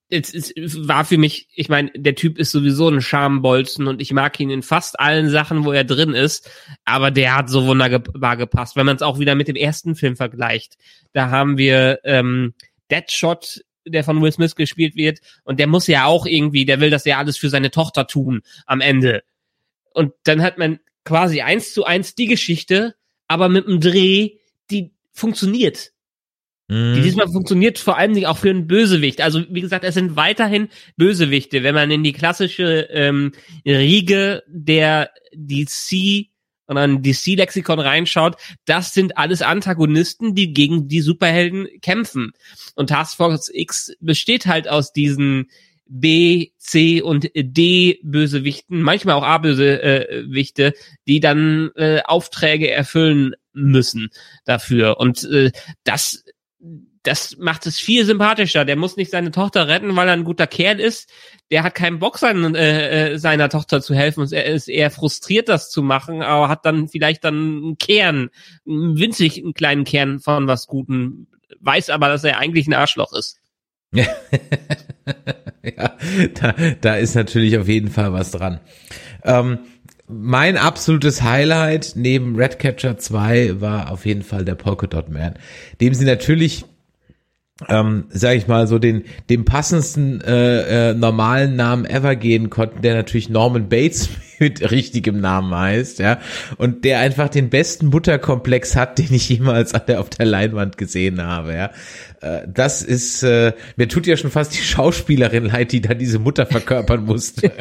es, 0.09 0.33
es 0.33 0.87
war 0.87 1.05
für 1.05 1.19
mich, 1.19 1.49
ich 1.53 1.69
meine, 1.69 1.91
der 1.95 2.15
Typ 2.15 2.39
ist 2.39 2.51
sowieso 2.51 2.89
ein 2.89 3.01
Schambolzen 3.01 3.87
und 3.87 4.01
ich 4.01 4.11
mag 4.11 4.39
ihn 4.39 4.49
in 4.49 4.63
fast 4.63 4.99
allen 4.99 5.29
Sachen, 5.29 5.65
wo 5.65 5.71
er 5.71 5.83
drin 5.83 6.15
ist, 6.15 6.49
aber 6.83 7.11
der 7.11 7.35
hat 7.35 7.49
so 7.49 7.67
wunderbar 7.67 8.37
gepasst, 8.37 8.75
wenn 8.75 8.87
man 8.87 8.95
es 8.95 9.03
auch 9.03 9.19
wieder 9.19 9.35
mit 9.35 9.47
dem 9.47 9.55
ersten 9.55 9.93
Film 9.93 10.15
vergleicht. 10.15 10.77
Da 11.13 11.29
haben 11.29 11.59
wir 11.59 11.99
ähm, 12.03 12.55
Deadshot, 12.91 13.61
der 13.85 14.03
von 14.03 14.21
Will 14.21 14.31
Smith 14.31 14.55
gespielt 14.55 14.95
wird, 14.95 15.19
und 15.43 15.59
der 15.59 15.67
muss 15.67 15.87
ja 15.87 16.05
auch 16.05 16.25
irgendwie, 16.25 16.65
der 16.65 16.79
will 16.79 16.89
das 16.89 17.05
ja 17.05 17.17
alles 17.17 17.37
für 17.37 17.49
seine 17.49 17.71
Tochter 17.71 18.07
tun 18.07 18.41
am 18.65 18.81
Ende. 18.81 19.23
Und 19.93 20.13
dann 20.23 20.41
hat 20.41 20.57
man 20.57 20.79
quasi 21.03 21.41
eins 21.41 21.73
zu 21.73 21.85
eins 21.85 22.15
die 22.15 22.27
Geschichte, 22.27 22.95
aber 23.27 23.49
mit 23.49 23.67
einem 23.67 23.79
Dreh, 23.79 24.37
die 24.69 24.93
funktioniert. 25.11 25.91
Mhm. 26.67 26.95
Die 26.95 27.01
diesmal 27.01 27.27
funktioniert 27.27 27.79
vor 27.79 27.97
allem 27.97 28.23
auch 28.25 28.37
für 28.37 28.49
einen 28.51 28.67
Bösewicht. 28.67 29.21
Also 29.21 29.43
wie 29.49 29.61
gesagt, 29.61 29.83
es 29.83 29.95
sind 29.95 30.15
weiterhin 30.15 30.69
Bösewichte. 30.97 31.63
Wenn 31.63 31.75
man 31.75 31.89
in 31.91 32.03
die 32.03 32.13
klassische 32.13 32.87
ähm, 32.91 33.31
Riege 33.65 34.43
der 34.47 35.11
DC 35.33 36.27
und 36.69 36.77
an 36.77 37.01
DC-Lexikon 37.01 37.79
reinschaut, 37.79 38.37
das 38.65 38.93
sind 38.93 39.17
alles 39.17 39.41
Antagonisten, 39.41 40.35
die 40.35 40.53
gegen 40.53 40.87
die 40.87 41.01
Superhelden 41.01 41.67
kämpfen. 41.81 42.31
Und 42.75 42.91
Task 42.91 43.17
Force 43.17 43.49
X 43.51 43.93
besteht 43.99 44.45
halt 44.45 44.69
aus 44.69 44.93
diesen 44.93 45.49
B, 45.87 46.51
C 46.59 47.01
und 47.01 47.31
D 47.35 47.99
Bösewichten, 48.03 48.83
manchmal 48.83 49.15
auch 49.15 49.23
A 49.23 49.39
Bösewichte, 49.39 50.73
die 51.07 51.19
dann 51.19 51.71
äh, 51.75 52.01
Aufträge 52.05 52.69
erfüllen 52.69 53.33
müssen 53.51 54.09
dafür. 54.45 54.99
Und 54.99 55.23
äh, 55.23 55.51
das 55.83 56.23
das 57.03 57.37
macht 57.37 57.65
es 57.65 57.79
viel 57.79 58.05
sympathischer. 58.05 58.65
Der 58.65 58.75
muss 58.75 58.97
nicht 58.97 59.11
seine 59.11 59.31
Tochter 59.31 59.67
retten, 59.67 59.95
weil 59.95 60.07
er 60.07 60.13
ein 60.13 60.23
guter 60.23 60.47
Kerl 60.47 60.79
ist. 60.79 61.09
Der 61.51 61.63
hat 61.63 61.75
keinen 61.75 61.99
Bock, 61.99 62.17
seinen, 62.17 62.55
äh, 62.55 63.13
äh, 63.13 63.17
seiner 63.17 63.49
Tochter 63.49 63.81
zu 63.81 63.95
helfen. 63.95 64.21
Und 64.21 64.33
er 64.33 64.45
ist 64.45 64.67
eher 64.67 64.91
frustriert, 64.91 65.49
das 65.49 65.69
zu 65.69 65.81
machen, 65.81 66.21
aber 66.21 66.49
hat 66.49 66.65
dann 66.65 66.87
vielleicht 66.87 67.23
dann 67.23 67.35
einen 67.35 67.77
Kern, 67.77 68.29
einen 68.67 68.97
winzig 68.97 69.41
einen 69.41 69.53
kleinen 69.53 69.85
Kern 69.85 70.19
von 70.19 70.47
was 70.47 70.67
Guten, 70.67 71.27
weiß 71.59 71.89
aber, 71.89 72.09
dass 72.09 72.23
er 72.23 72.37
eigentlich 72.37 72.67
ein 72.67 72.73
Arschloch 72.73 73.13
ist. 73.13 73.37
ja, 73.93 74.07
da, 76.35 76.55
da 76.81 76.95
ist 76.95 77.15
natürlich 77.15 77.57
auf 77.57 77.67
jeden 77.67 77.89
Fall 77.89 78.13
was 78.13 78.31
dran. 78.31 78.59
Ähm, 79.23 79.59
mein 80.07 80.57
absolutes 80.57 81.21
Highlight 81.21 81.93
neben 81.95 82.35
Redcatcher 82.35 82.97
2 82.97 83.61
war 83.61 83.91
auf 83.91 84.05
jeden 84.05 84.23
Fall 84.23 84.43
der 84.43 84.55
Polka 84.55 84.87
Dot 84.87 85.09
Man, 85.09 85.35
dem 85.81 85.93
sie 85.93 86.05
natürlich 86.05 86.65
ähm, 87.67 88.05
sag 88.09 88.37
ich 88.37 88.47
mal, 88.47 88.67
so 88.67 88.79
den, 88.79 89.03
den 89.29 89.43
passendsten 89.43 90.21
äh, 90.21 90.91
äh, 90.91 90.93
normalen 90.93 91.57
Namen 91.57 91.85
ever 91.85 92.15
gehen 92.15 92.49
konnten, 92.49 92.81
der 92.81 92.95
natürlich 92.95 93.29
Norman 93.29 93.67
Bates 93.67 94.09
mit 94.39 94.71
richtigem 94.71 95.19
Namen 95.19 95.53
heißt, 95.53 95.99
ja, 95.99 96.19
und 96.57 96.85
der 96.85 96.99
einfach 96.99 97.27
den 97.27 97.49
besten 97.49 97.87
Mutterkomplex 97.87 98.77
hat, 98.77 98.97
den 98.97 99.13
ich 99.13 99.27
jemals 99.27 99.73
an 99.73 99.81
der, 99.87 99.99
auf 99.99 100.09
der 100.09 100.25
Leinwand 100.25 100.77
gesehen 100.77 101.21
habe, 101.21 101.53
ja. 101.53 101.71
Äh, 102.21 102.47
das 102.47 102.81
ist, 102.81 103.23
äh, 103.23 103.51
mir 103.75 103.89
tut 103.89 104.07
ja 104.07 104.15
schon 104.15 104.31
fast 104.31 104.53
die 104.53 104.63
Schauspielerin 104.63 105.45
leid, 105.45 105.73
die 105.73 105.81
da 105.81 105.93
diese 105.93 106.19
Mutter 106.19 106.45
verkörpern 106.45 107.03
musste. 107.03 107.51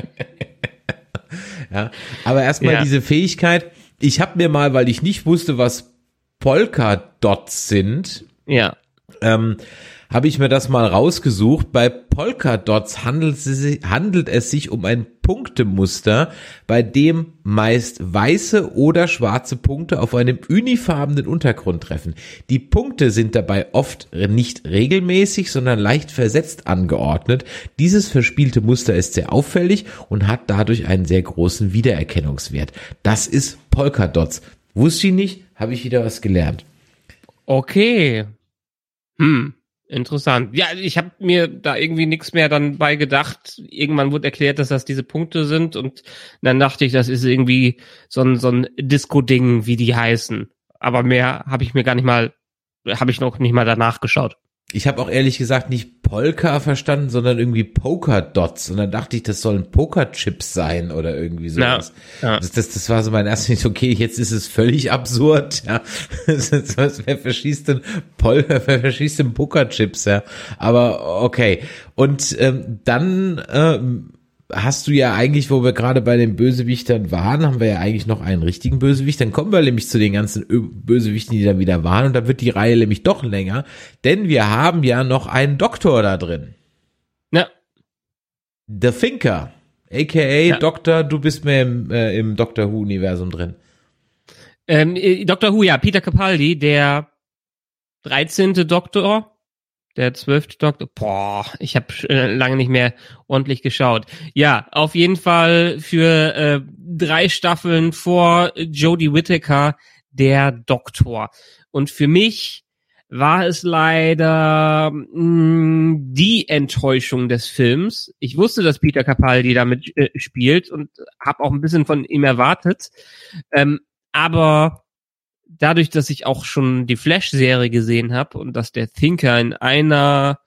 ja, 1.72 1.90
aber 2.24 2.42
erstmal 2.42 2.74
Ja. 2.74 2.82
diese 2.82 3.02
Fähigkeit. 3.02 3.66
Ich 4.00 4.20
habe 4.20 4.32
mir 4.38 4.48
mal, 4.48 4.74
weil 4.74 4.88
ich 4.88 5.02
nicht 5.02 5.26
wusste, 5.26 5.58
was 5.58 5.92
Polka-Dots 6.38 7.68
sind, 7.68 8.24
Ja. 8.46 8.76
Ähm, 9.20 9.56
habe 10.10 10.28
ich 10.28 10.38
mir 10.38 10.48
das 10.48 10.68
mal 10.68 10.86
rausgesucht. 10.86 11.70
Bei 11.70 11.88
Polka-Dots 11.88 13.04
handelt, 13.04 13.36
handelt 13.84 14.28
es 14.28 14.50
sich 14.50 14.70
um 14.70 14.84
ein 14.84 15.06
Punktemuster, 15.22 16.32
bei 16.66 16.82
dem 16.82 17.34
meist 17.42 17.98
weiße 18.00 18.72
oder 18.74 19.06
schwarze 19.08 19.56
Punkte 19.56 20.00
auf 20.00 20.14
einem 20.14 20.38
unifarbenen 20.48 21.26
Untergrund 21.26 21.82
treffen. 21.82 22.14
Die 22.48 22.58
Punkte 22.58 23.10
sind 23.10 23.34
dabei 23.34 23.66
oft 23.72 24.08
nicht 24.14 24.66
regelmäßig, 24.66 25.52
sondern 25.52 25.78
leicht 25.78 26.10
versetzt 26.10 26.66
angeordnet. 26.66 27.44
Dieses 27.78 28.08
verspielte 28.08 28.62
Muster 28.62 28.94
ist 28.94 29.12
sehr 29.12 29.30
auffällig 29.30 29.84
und 30.08 30.26
hat 30.26 30.42
dadurch 30.46 30.86
einen 30.86 31.04
sehr 31.04 31.22
großen 31.22 31.74
Wiedererkennungswert. 31.74 32.72
Das 33.02 33.26
ist 33.26 33.58
Polka-Dots. 33.70 34.40
Wusste 34.74 35.08
ich 35.08 35.12
nicht, 35.12 35.44
habe 35.54 35.74
ich 35.74 35.84
wieder 35.84 36.02
was 36.04 36.22
gelernt. 36.22 36.64
Okay. 37.44 38.24
Hm. 39.20 39.54
Interessant. 39.90 40.54
Ja, 40.54 40.66
ich 40.76 40.98
habe 40.98 41.12
mir 41.18 41.48
da 41.48 41.74
irgendwie 41.74 42.04
nichts 42.04 42.34
mehr 42.34 42.50
dann 42.50 42.76
bei 42.76 42.96
gedacht. 42.96 43.58
Irgendwann 43.70 44.12
wurde 44.12 44.26
erklärt, 44.28 44.58
dass 44.58 44.68
das 44.68 44.84
diese 44.84 45.02
Punkte 45.02 45.46
sind 45.46 45.76
und 45.76 46.02
dann 46.42 46.58
dachte 46.60 46.84
ich, 46.84 46.92
das 46.92 47.08
ist 47.08 47.24
irgendwie 47.24 47.80
so 48.10 48.20
ein, 48.20 48.36
so 48.36 48.50
ein 48.50 48.66
Disco-Ding, 48.78 49.64
wie 49.64 49.76
die 49.76 49.96
heißen. 49.96 50.50
Aber 50.78 51.02
mehr 51.02 51.44
habe 51.46 51.64
ich 51.64 51.72
mir 51.72 51.84
gar 51.84 51.94
nicht 51.94 52.04
mal, 52.04 52.34
habe 52.86 53.10
ich 53.10 53.20
noch 53.20 53.38
nicht 53.38 53.52
mal 53.54 53.64
danach 53.64 54.00
geschaut. 54.00 54.36
Ich 54.70 54.86
habe 54.86 55.00
auch 55.00 55.08
ehrlich 55.08 55.38
gesagt 55.38 55.70
nicht 55.70 56.02
Polka 56.02 56.60
verstanden, 56.60 57.08
sondern 57.08 57.38
irgendwie 57.38 57.64
Poker-Dots. 57.64 58.70
Und 58.70 58.76
dann 58.76 58.90
dachte 58.90 59.16
ich, 59.16 59.22
das 59.22 59.40
sollen 59.40 59.70
Poker-Chips 59.70 60.52
sein 60.52 60.90
oder 60.90 61.16
irgendwie 61.16 61.48
sowas. 61.48 61.92
Ja, 62.20 62.32
ja. 62.32 62.40
Das, 62.40 62.52
das, 62.52 62.68
das 62.70 62.90
war 62.90 63.02
so 63.02 63.10
mein 63.10 63.26
erstes, 63.26 63.64
okay, 63.66 63.92
jetzt 63.92 64.18
ist 64.18 64.30
es 64.30 64.46
völlig 64.46 64.92
absurd. 64.92 65.62
Ja. 65.66 65.80
Wer 66.26 67.18
verschießt 67.18 67.68
denn 67.68 67.80
Pol 68.18 68.44
wer 68.48 68.80
verschießt 68.80 69.20
denn 69.20 69.32
Poker-Chips, 69.32 70.04
ja. 70.04 70.22
Aber 70.58 71.22
okay. 71.22 71.62
Und 71.94 72.36
ähm, 72.38 72.80
dann 72.84 73.42
ähm, 73.50 74.10
hast 74.52 74.86
du 74.86 74.92
ja 74.92 75.14
eigentlich, 75.14 75.50
wo 75.50 75.62
wir 75.62 75.72
gerade 75.72 76.00
bei 76.00 76.16
den 76.16 76.36
Bösewichtern 76.36 77.10
waren, 77.10 77.44
haben 77.44 77.60
wir 77.60 77.66
ja 77.68 77.78
eigentlich 77.78 78.06
noch 78.06 78.20
einen 78.20 78.42
richtigen 78.42 78.78
Bösewicht. 78.78 79.20
Dann 79.20 79.32
kommen 79.32 79.52
wir 79.52 79.60
nämlich 79.60 79.88
zu 79.88 79.98
den 79.98 80.12
ganzen 80.14 80.44
Ö 80.48 80.62
Bösewichten, 80.62 81.36
die 81.36 81.44
da 81.44 81.58
wieder 81.58 81.84
waren. 81.84 82.06
Und 82.06 82.12
dann 82.16 82.26
wird 82.26 82.40
die 82.40 82.50
Reihe 82.50 82.76
nämlich 82.76 83.02
doch 83.02 83.22
länger. 83.22 83.64
Denn 84.04 84.28
wir 84.28 84.48
haben 84.50 84.82
ja 84.84 85.04
noch 85.04 85.26
einen 85.26 85.58
Doktor 85.58 86.02
da 86.02 86.16
drin. 86.16 86.54
Ja, 87.32 87.48
The 88.66 88.90
Thinker. 88.90 89.52
AKA 89.90 90.40
Ja. 90.40 90.58
Doktor, 90.58 91.02
du 91.04 91.18
bist 91.18 91.44
mehr 91.44 91.62
im, 91.62 91.90
äh, 91.90 92.16
im 92.18 92.36
Doctor 92.36 92.70
Who-Universum 92.72 93.30
drin. 93.30 93.54
ähm, 94.66 94.96
äh, 94.96 95.24
Dr. 95.24 95.54
Who, 95.54 95.62
ja, 95.62 95.78
Peter 95.78 96.02
Capaldi, 96.02 96.58
der 96.58 97.08
13. 98.02 98.52
Doktor, 98.66 99.37
der 99.98 100.14
12. 100.14 100.56
Doktor. 100.58 100.88
Boah, 100.94 101.44
ich 101.58 101.76
habe 101.76 101.86
äh, 102.08 102.32
lange 102.32 102.56
nicht 102.56 102.70
mehr 102.70 102.94
ordentlich 103.26 103.62
geschaut. 103.62 104.06
Ja, 104.32 104.68
auf 104.70 104.94
jeden 104.94 105.16
Fall 105.16 105.80
für 105.80 106.34
äh, 106.34 106.60
drei 106.78 107.28
Staffeln 107.28 107.92
vor 107.92 108.52
Jodie 108.56 109.12
Whittaker 109.12 109.76
der 110.10 110.52
Doktor. 110.52 111.30
Und 111.70 111.90
für 111.90 112.08
mich 112.08 112.64
war 113.10 113.46
es 113.46 113.62
leider 113.62 114.90
mh, 114.92 115.98
die 116.00 116.48
Enttäuschung 116.48 117.28
des 117.28 117.48
Films. 117.48 118.14
Ich 118.18 118.36
wusste, 118.36 118.62
dass 118.62 118.78
Peter 118.78 119.02
Capaldi 119.02 119.52
damit 119.54 119.96
äh, 119.96 120.10
spielt 120.16 120.70
und 120.70 120.90
habe 121.20 121.42
auch 121.42 121.52
ein 121.52 121.60
bisschen 121.60 121.86
von 121.86 122.04
ihm 122.04 122.24
erwartet. 122.24 122.90
Ähm, 123.52 123.80
aber 124.12 124.84
dadurch, 125.48 125.90
dass 125.90 126.10
ich 126.10 126.26
auch 126.26 126.44
schon 126.44 126.86
die 126.86 126.96
Flash-Serie 126.96 127.70
gesehen 127.70 128.12
habe 128.12 128.38
und 128.38 128.54
dass 128.54 128.72
der 128.72 128.90
Thinker 128.90 129.40
in 129.40 129.52
einer 129.54 130.40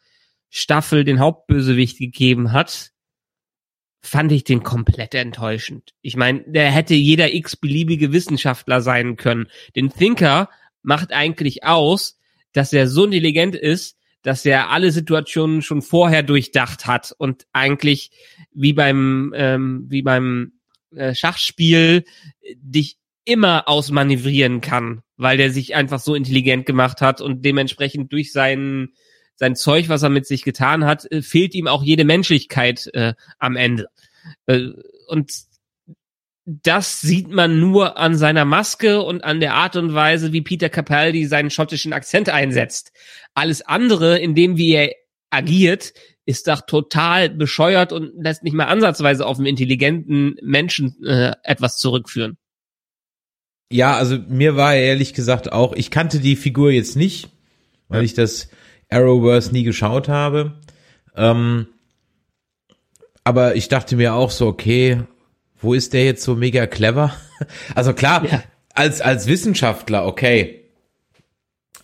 Staffel 0.50 1.04
den 1.04 1.20
Hauptbösewicht 1.20 1.98
gegeben 1.98 2.52
hat, 2.52 2.92
fand 4.02 4.32
ich 4.32 4.44
den 4.44 4.64
komplett 4.64 5.14
enttäuschend. 5.14 5.94
Ich 6.02 6.16
meine, 6.16 6.44
der 6.48 6.72
hätte 6.72 6.96
jeder 6.96 7.34
x-beliebige 7.34 8.12
Wissenschaftler 8.12 8.82
sein 8.82 9.16
können. 9.16 9.48
Den 9.76 9.92
Thinker 9.92 10.50
macht 10.82 11.14
eigentlich 11.14 11.64
aus, 11.64 12.20
dass 12.54 12.74
er 12.74 12.88
so 12.88 13.06
intelligent 13.06 13.56
ist, 13.56 13.98
dass 14.24 14.46
er 14.46 14.70
alle 14.70 14.92
Situationen 14.92 15.62
schon 15.62 15.82
vorher 15.82 16.24
durchdacht 16.24 16.86
hat 16.86 17.14
und 17.18 17.46
eigentlich 17.54 18.12
wie 18.54 18.74
beim 18.74 19.34
ähm, 19.36 19.86
wie 19.88 20.02
beim 20.02 20.54
äh, 20.96 21.16
Schachspiel 21.16 22.04
dich 22.56 22.98
immer 23.26 23.68
ausmanövrieren 23.68 24.62
kann, 24.62 25.02
weil 25.18 25.38
der 25.38 25.52
sich 25.52 25.76
einfach 25.76 26.00
so 26.00 26.16
intelligent 26.16 26.66
gemacht 26.66 27.02
hat 27.02 27.22
und 27.22 27.46
dementsprechend 27.46 28.12
durch 28.12 28.32
sein 28.32 28.90
sein 29.36 29.56
Zeug, 29.56 29.90
was 29.90 30.04
er 30.04 30.10
mit 30.10 30.28
sich 30.28 30.44
getan 30.44 30.86
hat, 30.86 31.12
äh, 31.12 31.24
fehlt 31.24 31.56
ihm 31.56 31.68
auch 31.68 31.84
jede 31.84 32.06
Menschlichkeit 32.06 32.88
äh, 32.94 33.16
am 33.40 33.56
Ende. 33.56 33.88
Äh, 34.46 34.68
und 35.08 35.32
das 36.46 37.02
sieht 37.02 37.30
man 37.30 37.60
nur 37.60 37.98
an 37.98 38.16
seiner 38.16 38.46
Maske 38.46 39.02
und 39.02 39.24
an 39.24 39.40
der 39.40 39.56
Art 39.56 39.76
und 39.76 39.94
Weise, 39.94 40.32
wie 40.32 40.42
Peter 40.42 40.70
Capaldi 40.70 41.26
seinen 41.26 41.50
schottischen 41.50 41.92
Akzent 41.92 42.30
einsetzt. 42.30 42.92
Alles 43.34 43.62
andere, 43.62 44.20
in 44.20 44.36
dem 44.36 44.58
wie 44.58 44.74
er 44.74 44.92
agiert, 45.32 45.94
ist 46.26 46.48
doch 46.48 46.62
total 46.62 47.30
bescheuert 47.30 47.94
und 47.94 48.12
lässt 48.24 48.44
nicht 48.44 48.54
mal 48.54 48.66
ansatzweise 48.66 49.26
auf 49.26 49.38
einen 49.38 49.48
intelligenten 49.48 50.36
Menschen 50.42 51.04
äh, 51.04 51.34
etwas 51.44 51.78
zurückführen. 51.78 52.38
Ja, 53.72 53.96
also 53.96 54.18
mir 54.28 54.56
war 54.56 54.76
ehrlich 54.76 55.14
gesagt 55.14 55.52
auch, 55.52 55.74
ich 55.74 55.92
kannte 55.92 56.20
die 56.20 56.36
Figur 56.36 56.72
jetzt 56.72 56.96
nicht, 56.96 57.30
weil 57.88 58.04
ich 58.04 58.14
das 58.14 58.50
Arrowverse 58.90 59.52
nie 59.52 59.64
geschaut 59.64 60.10
habe. 60.10 60.54
Ähm, 61.16 61.68
aber 63.24 63.56
ich 63.56 63.68
dachte 63.68 63.96
mir 63.96 64.14
auch 64.14 64.32
so, 64.32 64.48
okay, 64.48 65.04
wo 65.60 65.74
ist 65.74 65.94
der 65.94 66.06
jetzt 66.06 66.24
so 66.24 66.36
mega 66.36 66.68
clever? 66.68 67.14
Also 67.74 67.94
klar, 67.94 68.24
Ja. 68.30 68.44
als, 68.76 69.02
als 69.02 69.26
Wissenschaftler, 69.26 70.06
okay. 70.06 70.66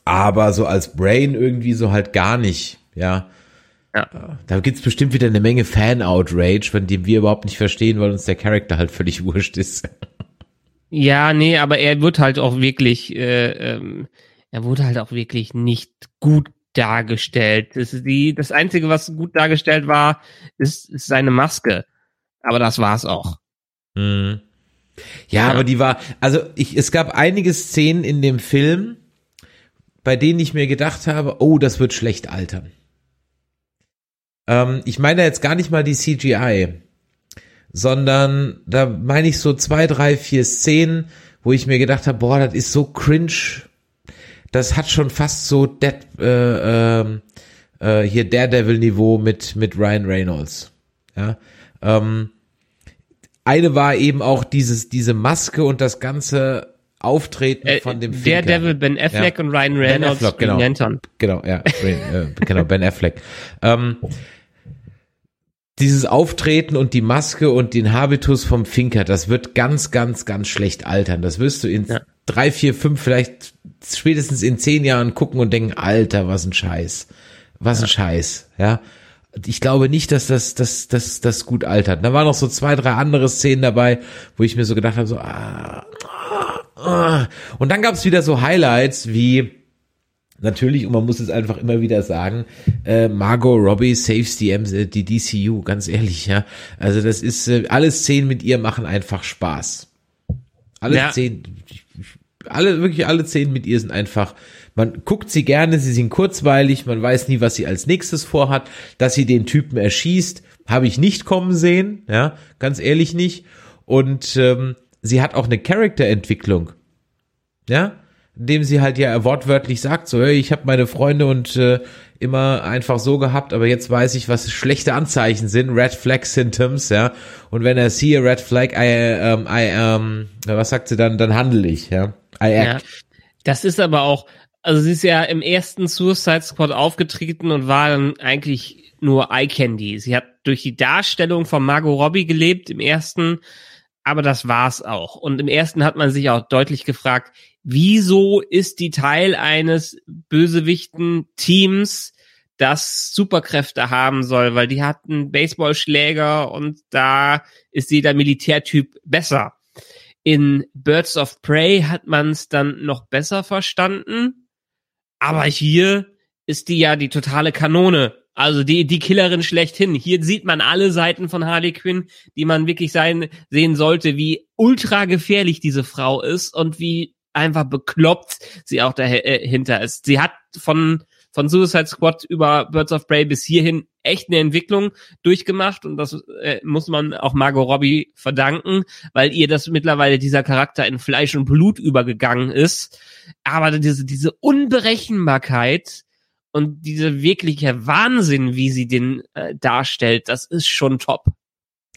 Aber 0.06 0.54
so 0.54 0.68
als 0.68 0.96
Brain 0.96 1.34
irgendwie 1.34 1.74
so 1.74 1.92
halt 1.92 2.14
gar 2.14 2.38
nicht, 2.38 2.78
ja. 2.94 3.28
Ja. 3.96 4.38
Da 4.46 4.60
gibt's 4.60 4.82
bestimmt 4.82 5.14
wieder 5.14 5.26
eine 5.26 5.40
Menge 5.40 5.66
Fan-Outrage, 5.66 6.70
von 6.70 6.86
dem 6.86 7.08
wir 7.08 7.18
überhaupt 7.20 7.46
nicht 7.46 7.58
verstehen, 7.58 8.00
weil 8.00 8.12
uns 8.12 8.26
der 8.26 8.36
Charakter 8.36 8.78
halt 8.78 8.92
völlig 8.92 9.24
wurscht 9.24 9.58
ist. 9.58 9.90
Ja, 10.90 11.34
nee, 11.34 11.58
aber 11.58 11.80
er 11.80 12.02
wird 12.02 12.20
halt 12.20 12.40
auch 12.40 12.60
wirklich, 12.60 13.16
äh, 13.16 13.52
ähm, 13.52 14.08
er 14.52 14.64
wurde 14.64 14.86
halt 14.86 14.98
auch 14.98 15.12
wirklich 15.12 15.54
nicht 15.54 15.92
gut 16.20 16.50
dargestellt. 16.74 17.76
Das, 17.76 17.94
ist 17.94 18.06
die, 18.06 18.34
das 18.34 18.52
Einzige, 18.52 18.88
was 18.88 19.14
gut 19.16 19.36
dargestellt 19.36 19.88
war, 19.88 20.22
ist, 20.58 20.90
ist 20.90 21.08
seine 21.08 21.32
Maske. 21.32 21.86
Aber 22.42 22.60
das 22.60 22.80
war's 22.80 23.04
auch. 23.04 23.40
Mhm. 23.96 24.42
Ja, 25.28 25.50
aber 25.52 25.64
die 25.64 25.80
war, 25.80 26.00
also 26.22 26.40
ich, 26.56 26.76
es 26.76 26.92
gab 26.92 27.14
einige 27.14 27.54
Szenen 27.54 28.04
in 28.04 28.22
dem 28.22 28.40
Film, 28.40 28.98
bei 30.04 30.16
denen 30.16 30.40
ich 30.40 30.54
mir 30.54 30.68
gedacht 30.68 31.06
habe, 31.08 31.42
oh, 31.42 31.60
das 31.60 31.80
wird 31.80 31.94
schlecht 31.94 32.30
altern. 32.30 32.72
Ähm, 34.48 34.82
ich 34.86 34.98
meine 34.98 35.24
jetzt 35.24 35.42
gar 35.42 35.56
nicht 35.56 35.70
mal 35.70 35.84
die 35.84 35.94
CGI, 35.94 36.82
sondern 37.78 38.62
da 38.66 38.88
meine 38.88 39.28
ich 39.28 39.38
so 39.38 39.54
zwei, 39.54 39.86
drei, 39.86 40.18
vier 40.18 40.44
Szenen, 40.46 41.10
wo 41.44 41.54
ich 41.54 41.68
mir 41.68 41.78
gedacht 41.78 42.08
habe, 42.08 42.18
boah, 42.18 42.40
das 42.40 42.56
ist 42.56 42.72
so 42.72 42.86
cringe. 42.86 43.62
Das 44.52 44.76
hat 44.76 44.90
schon 44.90 45.12
fast 45.12 45.48
so 45.48 45.68
Dead, 45.68 45.94
äh, 46.20 47.02
ähm, 47.02 47.22
äh, 47.80 48.02
hier 48.02 48.28
Daredevil-Niveau 48.28 49.20
mit, 49.20 49.56
mit 49.56 49.78
Ryan 49.78 50.06
Reynolds. 50.06 50.72
Ja. 51.16 51.38
Ähm, 51.84 52.32
eine 53.44 53.76
war 53.76 53.94
eben 53.94 54.24
auch 54.24 54.44
dieses, 54.44 54.90
diese 54.90 55.14
Maske 55.14 55.64
und 55.64 55.80
das 55.80 56.00
ganze 56.00 56.74
Auftreten 57.00 57.68
Äh, 57.68 57.80
von 57.82 58.00
dem 58.00 58.12
Finker. 58.12 58.42
Daredevil, 58.42 58.74
Ben 58.74 58.98
Affleck 59.00 59.38
Ja. 59.38 59.44
und 59.46 59.52
Ryan 59.52 59.74
Ben 59.76 59.84
Reynolds 59.84 60.24
Affleck, 60.24 60.40
genau. 60.40 60.60
Lantern. 60.60 61.00
Genau, 61.20 61.44
ja, 61.46 61.62
äh, 61.84 62.26
genau, 62.44 62.64
Ben 62.64 62.82
Affleck. 62.82 63.22
Ähm, 63.62 63.98
dieses 65.80 66.06
Auftreten 66.06 66.76
und 66.76 66.94
die 66.94 67.02
Maske 67.02 67.52
und 67.52 67.74
den 67.74 67.94
Habitus 67.94 68.44
vom 68.44 68.66
Finker, 68.66 69.04
das 69.04 69.28
wird 69.28 69.54
ganz, 69.54 69.92
ganz, 69.92 70.26
ganz 70.26 70.48
schlecht 70.48 70.88
altern. 70.88 71.22
Das 71.22 71.38
wirst 71.40 71.64
du 71.64 71.68
in 71.68 71.86
Ja. 71.86 72.02
drei, 72.26 72.52
vier, 72.52 72.74
fünf, 72.74 73.02
vielleicht 73.02 73.54
spätestens 73.86 74.42
in 74.42 74.58
zehn 74.58 74.84
Jahren 74.84 75.14
gucken 75.14 75.40
und 75.40 75.54
denken, 75.54 75.74
Alter, 75.74 76.28
was 76.28 76.46
ein 76.46 76.54
Scheiß. 76.54 77.08
Was 77.60 77.82
ein 77.82 77.88
Scheiß, 77.88 78.50
ja. 78.58 78.82
Ich 79.46 79.62
glaube 79.62 79.88
nicht, 79.88 80.12
dass 80.12 80.26
das, 80.28 80.56
das, 80.56 80.88
das, 80.88 81.22
das 81.22 81.46
gut 81.46 81.64
altert. 81.64 82.04
Da 82.04 82.12
waren 82.12 82.26
noch 82.26 82.34
so 82.34 82.48
zwei, 82.48 82.76
drei 82.76 82.94
andere 82.94 83.30
Szenen 83.30 83.62
dabei, 83.62 84.00
wo 84.36 84.44
ich 84.44 84.56
mir 84.56 84.66
so 84.66 84.74
gedacht 84.74 84.98
habe, 84.98 85.06
so, 85.06 85.20
ah, 85.20 85.86
ah, 86.08 86.60
ah. 86.76 87.28
Und 87.60 87.70
dann 87.72 87.84
gab's 87.84 88.04
wieder 88.04 88.24
so 88.24 88.42
Highlights 88.42 89.10
wie, 89.10 89.57
Natürlich, 90.40 90.86
und 90.86 90.92
man 90.92 91.06
muss 91.06 91.20
es 91.20 91.30
einfach 91.30 91.58
immer 91.58 91.82
wieder 91.82 92.04
sagen, 92.04 92.46
äh, 92.86 93.08
Margot 93.08 93.60
Robbie 93.60 93.96
saves 93.96 94.38
die, 94.38 94.56
MC, 94.56 94.90
die 94.92 95.04
DCU, 95.04 95.62
ganz 95.64 95.88
ehrlich, 95.88 96.28
ja. 96.28 96.46
Also 96.78 97.02
das 97.02 97.24
ist, 97.24 97.48
äh, 97.48 97.66
alle 97.70 97.90
Szenen 97.92 98.28
mit 98.28 98.44
ihr 98.44 98.60
machen 98.60 98.86
einfach 98.86 99.24
Spaß. 99.24 99.88
Alle 100.80 100.98
Ja. 100.98 101.12
Szenen, 101.12 101.44
alle, 102.46 102.82
wirklich 102.82 103.08
alle 103.08 103.26
Szenen 103.26 103.52
mit 103.52 103.66
ihr 103.66 103.80
sind 103.80 103.92
einfach, 103.92 104.36
man 104.76 105.02
guckt 105.06 105.32
sie 105.32 105.44
gerne, 105.44 105.80
sie 105.80 105.92
sind 105.92 106.10
kurzweilig, 106.10 106.86
man 106.86 107.02
weiß 107.02 107.30
nie, 107.30 107.42
was 107.42 107.56
sie 107.56 107.66
als 107.66 107.88
nächstes 107.88 108.24
vorhat. 108.24 108.70
Dass 109.00 109.16
sie 109.16 109.26
den 109.26 109.48
Typen 109.48 109.78
erschießt, 109.78 110.44
habe 110.68 110.86
ich 110.86 111.00
nicht 111.00 111.26
kommen 111.26 111.56
sehen, 111.56 112.04
ja, 112.08 112.38
ganz 112.60 112.80
ehrlich 112.80 113.16
nicht. 113.16 113.46
Und 113.86 114.36
ähm, 114.38 114.76
sie 115.02 115.22
hat 115.22 115.34
auch 115.34 115.46
eine 115.46 115.58
Charakterentwicklung, 115.58 116.74
ja, 117.68 117.96
indem 118.38 118.64
sie 118.64 118.82
halt 118.82 118.98
ja 118.98 119.24
wortwörtlich 119.24 119.82
sagt, 119.82 120.08
so, 120.08 120.22
hey, 120.22 120.34
ich 120.34 120.52
habe 120.52 120.64
meine 120.66 120.88
Freunde 120.88 121.26
und 121.26 121.56
äh, 121.56 121.80
immer 122.20 122.64
einfach 122.64 123.00
so 123.00 123.18
gehabt, 123.18 123.54
aber 123.54 123.68
jetzt 123.68 123.90
weiß 123.90 124.16
ich, 124.16 124.28
was 124.30 124.52
schlechte 124.52 124.94
Anzeichen 124.94 125.48
sind, 125.48 125.70
Red 125.70 125.94
Flag 125.94 126.26
Symptoms, 126.26 126.90
ja. 126.90 127.14
Und 127.50 127.64
wenn 127.64 127.78
er 127.78 127.90
siehe 127.90 128.24
Red 128.24 128.42
Flag, 128.42 128.74
I, 128.74 128.86
ähm, 128.86 129.48
I, 129.50 129.70
ähm, 129.72 130.30
was 130.46 130.70
sagt 130.70 130.88
sie 130.88 130.98
dann, 130.98 131.18
dann 131.18 131.36
handle 131.36 131.68
ich, 131.68 131.90
ja. 131.90 132.14
I 132.42 132.50
Ja. 132.52 132.76
act. 132.76 132.86
Das 133.44 133.64
ist 133.64 133.80
aber 133.80 134.02
auch, 134.02 134.26
also 134.62 134.82
sie 134.82 134.92
ist 134.92 135.04
ja 135.04 135.24
im 135.24 135.42
ersten 135.42 135.88
Suicide 135.88 136.42
Squad 136.42 136.72
aufgetreten 136.72 137.52
und 137.52 137.68
war 137.68 137.90
dann 137.90 138.20
eigentlich 138.20 138.94
nur 139.00 139.30
Eye 139.32 139.48
Candy. 139.48 140.00
Sie 140.00 140.16
hat 140.16 140.26
durch 140.44 140.64
die 140.64 140.76
Darstellung 140.76 141.46
von 141.46 141.64
Margot 141.64 141.98
Robbie 141.98 142.26
gelebt 142.26 142.70
im 142.70 142.80
ersten, 142.80 143.40
aber 144.04 144.22
das 144.22 144.48
war's 144.48 144.82
auch. 144.82 145.16
Und 145.16 145.40
im 145.40 145.48
ersten 145.48 145.84
hat 145.84 145.96
man 145.96 146.12
sich 146.12 146.30
auch 146.30 146.48
deutlich 146.48 146.84
gefragt, 146.84 147.32
wieso 147.70 148.40
ist 148.40 148.80
die 148.80 148.92
Teil 148.92 149.36
eines 149.36 149.98
bösewichten 150.08 151.28
Teams, 151.36 152.14
das 152.56 153.14
Superkräfte 153.14 153.90
haben 153.90 154.24
soll, 154.24 154.56
weil 154.56 154.70
die 154.70 154.82
hat 154.82 155.02
einen 155.08 155.32
Baseballschläger 155.32 156.50
und 156.50 156.80
da 156.92 157.44
ist 157.72 157.92
jeder 157.92 158.14
Militärtyp 158.14 158.96
besser. 159.04 159.54
In 160.24 160.66
Birds 160.74 161.18
of 161.18 161.42
Prey 161.42 161.82
hat 161.82 162.08
man 162.08 162.30
es 162.30 162.48
dann 162.48 162.86
noch 162.86 163.06
besser 163.08 163.44
verstanden. 163.44 164.48
Aber 165.20 165.44
hier 165.44 166.08
ist 166.46 166.70
die 166.70 166.80
ja 166.80 166.96
die 166.96 167.10
totale 167.10 167.52
Kanone. 167.52 168.16
Also 168.34 168.64
die, 168.64 168.88
die 168.88 169.00
Killerin 169.00 169.44
schlechthin. 169.44 169.94
Hier 169.94 170.24
sieht 170.24 170.46
man 170.46 170.62
alle 170.62 170.92
Seiten 170.92 171.28
von 171.28 171.46
Harley 171.46 171.74
Quinn, 171.74 172.08
die 172.38 172.46
man 172.46 172.66
wirklich 172.66 172.94
sein, 172.94 173.28
sehen 173.50 173.76
sollte, 173.76 174.16
wie 174.16 174.48
ultra 174.56 175.06
gefährlich 175.06 175.60
diese 175.60 175.84
Frau 175.84 176.22
ist 176.22 176.54
und 176.56 176.80
wie 176.80 177.17
einfach 177.38 177.64
bekloppt 177.66 178.40
sie 178.66 178.82
auch 178.82 178.94
dahinter 178.94 179.82
ist. 179.82 180.06
Sie 180.06 180.20
hat 180.20 180.32
von, 180.58 181.04
von 181.32 181.48
Suicide 181.48 181.86
Squad 181.86 182.24
über 182.26 182.66
Birds 182.66 182.92
of 182.92 183.08
Prey 183.08 183.26
bis 183.26 183.44
hierhin 183.44 183.88
echt 184.04 184.30
eine 184.30 184.40
Entwicklung 184.40 184.92
durchgemacht 185.24 185.86
und 185.86 185.98
das 185.98 186.22
äh, 186.42 186.60
muss 186.64 186.88
man 186.88 187.14
auch 187.14 187.34
Margot 187.34 187.68
Robbie 187.68 188.12
verdanken, 188.16 188.84
weil 189.14 189.34
ihr 189.34 189.48
das 189.48 189.68
mittlerweile 189.68 190.18
dieser 190.18 190.44
Charakter 190.44 190.88
in 190.88 191.00
Fleisch 191.00 191.36
und 191.36 191.46
Blut 191.46 191.78
übergegangen 191.78 192.52
ist. 192.52 193.00
Aber 193.44 193.72
diese, 193.78 194.06
diese 194.06 194.32
Unberechenbarkeit 194.32 196.04
und 196.52 196.82
diese 196.82 197.22
wirkliche 197.22 197.86
Wahnsinn, 197.86 198.56
wie 198.56 198.72
sie 198.72 198.88
den 198.88 199.22
äh, 199.34 199.54
darstellt, 199.56 200.30
das 200.30 200.46
ist 200.46 200.68
schon 200.68 200.98
top. 201.00 201.26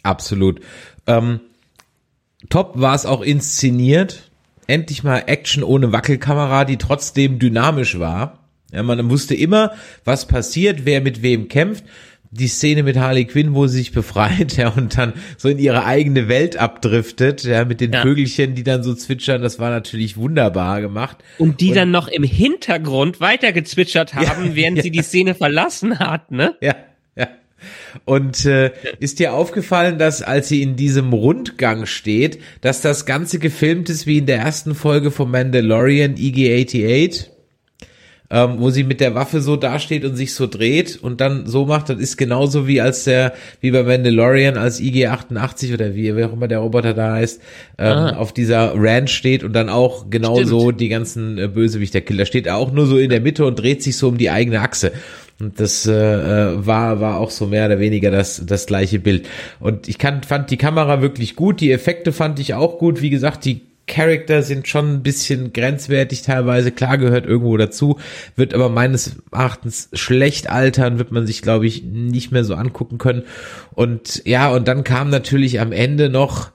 Absolut. 0.03 0.61
Ähm, 1.07 1.41
top 2.49 2.73
war 2.75 2.95
es 2.95 3.07
auch 3.07 3.23
inszeniert. 3.23 4.30
Endlich 4.71 5.03
mal 5.03 5.25
Action 5.27 5.63
ohne 5.65 5.93
Wackelkamera, 5.93 6.65
die 6.65 6.77
trotzdem 6.79 7.39
dynamisch 7.39 7.99
war. 7.99 8.39
Ja, 8.73 8.83
man 8.85 9.11
wusste 9.11 9.35
immer, 9.35 9.73
was 10.05 10.27
passiert, 10.29 10.85
wer 10.85 11.01
mit 11.01 11.23
wem 11.23 11.49
kämpft. 11.49 11.85
Die 12.33 12.47
Szene 12.47 12.85
mit 12.85 12.97
Harley 12.97 13.25
Quinn, 13.25 13.55
wo 13.57 13.67
sie 13.67 13.79
sich 13.79 13.91
befreit, 13.91 14.57
ja, 14.57 14.69
und 14.69 14.97
dann 14.97 15.15
so 15.37 15.49
in 15.49 15.59
ihre 15.59 15.85
eigene 15.85 16.29
Welt 16.29 16.57
abdriftet, 16.57 17.43
ja, 17.43 17.65
mit 17.65 17.81
den 17.81 17.93
Ja. 17.93 18.03
Vögelchen, 18.03 18.55
die 18.55 18.63
dann 18.63 18.85
so 18.85 18.95
zwitschern, 18.95 19.43
das 19.43 19.59
war 19.59 19.71
natürlich 19.71 20.17
wunderbar 20.17 20.81
gemacht. 20.81 21.17
Und 21.39 21.61
die 21.61 21.71
Und- 21.71 21.75
dann 21.75 21.91
noch 21.91 22.07
im 22.07 22.23
Hintergrund 22.23 23.21
weitergezwitschert 23.21 24.15
haben, 24.15 24.55
während 24.55 24.77
ja. 24.77 24.83
sie 24.85 24.93
die 24.93 25.03
Szene 25.03 25.35
verlassen 25.35 25.99
hat, 25.99 26.31
ne? 26.31 26.55
Ja, 26.61 26.69
ja. 26.69 26.77
Und 28.05 28.45
äh, 28.47 28.71
ist 28.99 29.19
dir 29.19 29.35
aufgefallen, 29.35 29.99
dass 29.99 30.23
als 30.23 30.49
sie 30.49 30.63
in 30.63 30.77
diesem 30.77 31.13
Rundgang 31.13 31.87
steht, 31.87 32.39
dass 32.61 32.81
das 32.81 33.07
Ganze 33.07 33.39
gefilmt 33.39 33.89
ist 33.91 34.07
wie 34.07 34.19
in 34.19 34.27
der 34.27 34.39
ersten 34.39 34.75
Folge 34.75 35.11
von 35.11 35.31
Mandalorian 35.31 36.17
E 36.17 36.31
IG-88? 36.31 37.27
Ähm, 38.33 38.59
wo 38.61 38.71
sie 38.71 38.85
mit 38.85 39.01
der 39.01 39.17
Waffe 39.17 39.41
so 39.41 39.57
dasteht 39.57 40.05
und 40.05 40.15
sich 40.15 40.35
so 40.35 40.47
dreht 40.47 41.01
und 41.03 41.21
dann 41.21 41.49
so 41.49 41.67
macht, 41.67 41.89
das 41.89 41.99
ist 41.99 42.17
genauso 42.17 42.69
wie 42.69 42.81
als 42.81 43.03
der, 43.03 43.33
wie 43.61 43.73
bei 43.73 43.83
Mandalorian 43.83 44.57
als 44.57 44.81
IG-88 44.81 45.75
oder 45.75 45.97
wie, 45.97 46.15
wer 46.15 46.29
auch 46.29 46.35
immer 46.35 46.47
der 46.47 46.61
Roboter 46.61 46.95
da 46.95 47.15
heißt, 47.15 47.41
ähm, 47.79 47.87
Ah. 47.89 48.17
auf 48.19 48.33
dieser 48.33 48.75
Ranch 48.77 49.11
steht 49.11 49.43
und 49.43 49.53
dann 49.53 49.69
auch 49.69 50.11
genauso 50.11 50.71
die 50.71 50.89
ganzen 50.89 51.39
äh, 51.39 51.49
Bösewichter 51.49 52.03
killt. 52.03 52.21
Da 52.21 52.25
steht 52.25 52.47
er 52.47 52.57
auch 52.57 52.71
nur 52.71 52.87
so 52.87 52.99
in 52.99 53.11
der 53.11 53.21
Mitte 53.21 53.45
und 53.45 53.57
dreht 53.59 53.83
sich 53.83 53.97
so 53.97 54.07
um 54.07 54.17
die 54.17 54.31
eigene 54.31 54.61
Achse. 54.61 54.93
Und 55.41 55.59
das 55.59 55.87
äh, 55.87 55.93
äh, 55.93 56.67
war 56.67 57.01
war 57.01 57.17
auch 57.19 57.31
so 57.31 57.47
mehr 57.47 57.67
oder 57.67 57.79
weniger 57.81 58.11
das 58.11 58.45
das 58.45 58.67
gleiche 58.67 58.99
Bild. 58.99 59.27
Und 59.59 59.89
ich 59.89 59.99
kann, 59.99 60.23
fand 60.23 60.51
die 60.51 60.57
Kamera 60.59 61.01
wirklich 61.03 61.35
gut, 61.37 61.61
die 61.61 61.73
Effekte 61.73 62.13
fand 62.13 62.39
ich 62.39 62.55
auch 62.55 62.79
gut. 62.79 63.01
Wie 63.01 63.11
gesagt, 63.11 63.45
die 63.47 63.63
Charakter 63.87 64.43
sind 64.43 64.69
schon 64.69 64.93
ein 64.95 65.03
bisschen 65.03 65.53
grenzwertig 65.53 66.23
teilweise. 66.23 66.71
Klar 66.71 66.97
gehört 66.99 67.27
irgendwo 67.27 67.57
dazu, 67.57 67.99
wird 68.37 68.55
aber 68.55 68.69
meines 68.69 69.17
Erachtens 69.33 69.89
schlecht 69.95 70.49
altern, 70.49 70.99
wird 70.99 71.11
man 71.11 71.27
sich 71.27 71.43
glaube 71.43 71.67
ich 71.67 71.83
nicht 71.83 72.31
mehr 72.31 72.45
so 72.45 72.55
angucken 72.55 72.99
können. 72.99 73.25
Und 73.73 74.23
ja, 74.27 74.51
und 74.53 74.69
dann 74.69 74.85
kam 74.85 75.11
natürlich 75.11 75.59
am 75.59 75.73
Ende 75.73 76.09
noch 76.09 76.51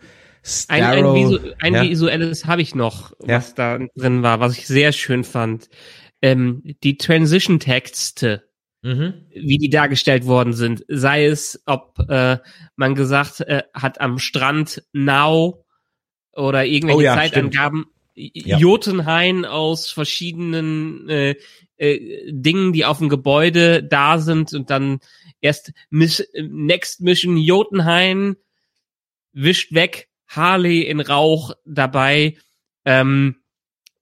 Ein, 0.67 0.83
ein, 0.83 0.99
Starro. 0.99 1.15
Visu 1.15 1.39
ein 1.59 1.73
ja. 1.73 1.81
visuelles 1.83 2.45
habe 2.45 2.61
ich 2.61 2.75
noch, 2.75 3.11
Ja. 3.27 3.37
was 3.37 3.53
da 3.55 3.79
drin 3.97 4.21
war, 4.23 4.39
was 4.39 4.57
ich 4.57 4.67
sehr 4.67 4.91
schön 4.93 5.23
fand. 5.23 5.69
Ähm, 6.21 6.61
die 6.83 6.97
Transition-Texte, 6.97 8.43
Mhm. 8.85 9.25
wie 9.31 9.57
die 9.57 9.71
dargestellt 9.71 10.27
worden 10.27 10.53
sind, 10.53 10.85
sei 10.87 11.25
es, 11.25 11.59
ob 11.65 11.97
äh, 12.07 12.37
man 12.75 12.93
gesagt 12.93 13.41
äh, 13.41 13.63
hat 13.73 13.99
am 13.99 14.19
Strand 14.19 14.83
now 14.93 15.65
oder 16.33 16.65
irgendwelche 16.65 16.99
Oh 16.99 17.01
ja, 17.01 17.15
Zeitangaben, 17.15 17.85
Ja. 18.13 18.59
Jotunhain 18.59 19.43
aus 19.43 19.89
verschiedenen 19.89 21.09
äh, 21.09 21.35
äh, 21.77 22.31
Dingen, 22.31 22.73
die 22.73 22.85
auf 22.85 22.99
dem 22.99 23.09
Gebäude 23.09 23.83
da 23.83 24.19
sind 24.19 24.53
und 24.53 24.69
dann 24.69 24.99
erst 25.41 25.73
Miss, 25.89 26.23
Next 26.39 27.01
Mission 27.01 27.37
Jotunhain 27.37 28.35
wischt 29.33 29.73
weg, 29.73 30.09
Harley 30.27 30.81
in 30.81 30.99
Rauch 30.99 31.55
dabei. 31.65 32.37
Ähm, 32.85 33.37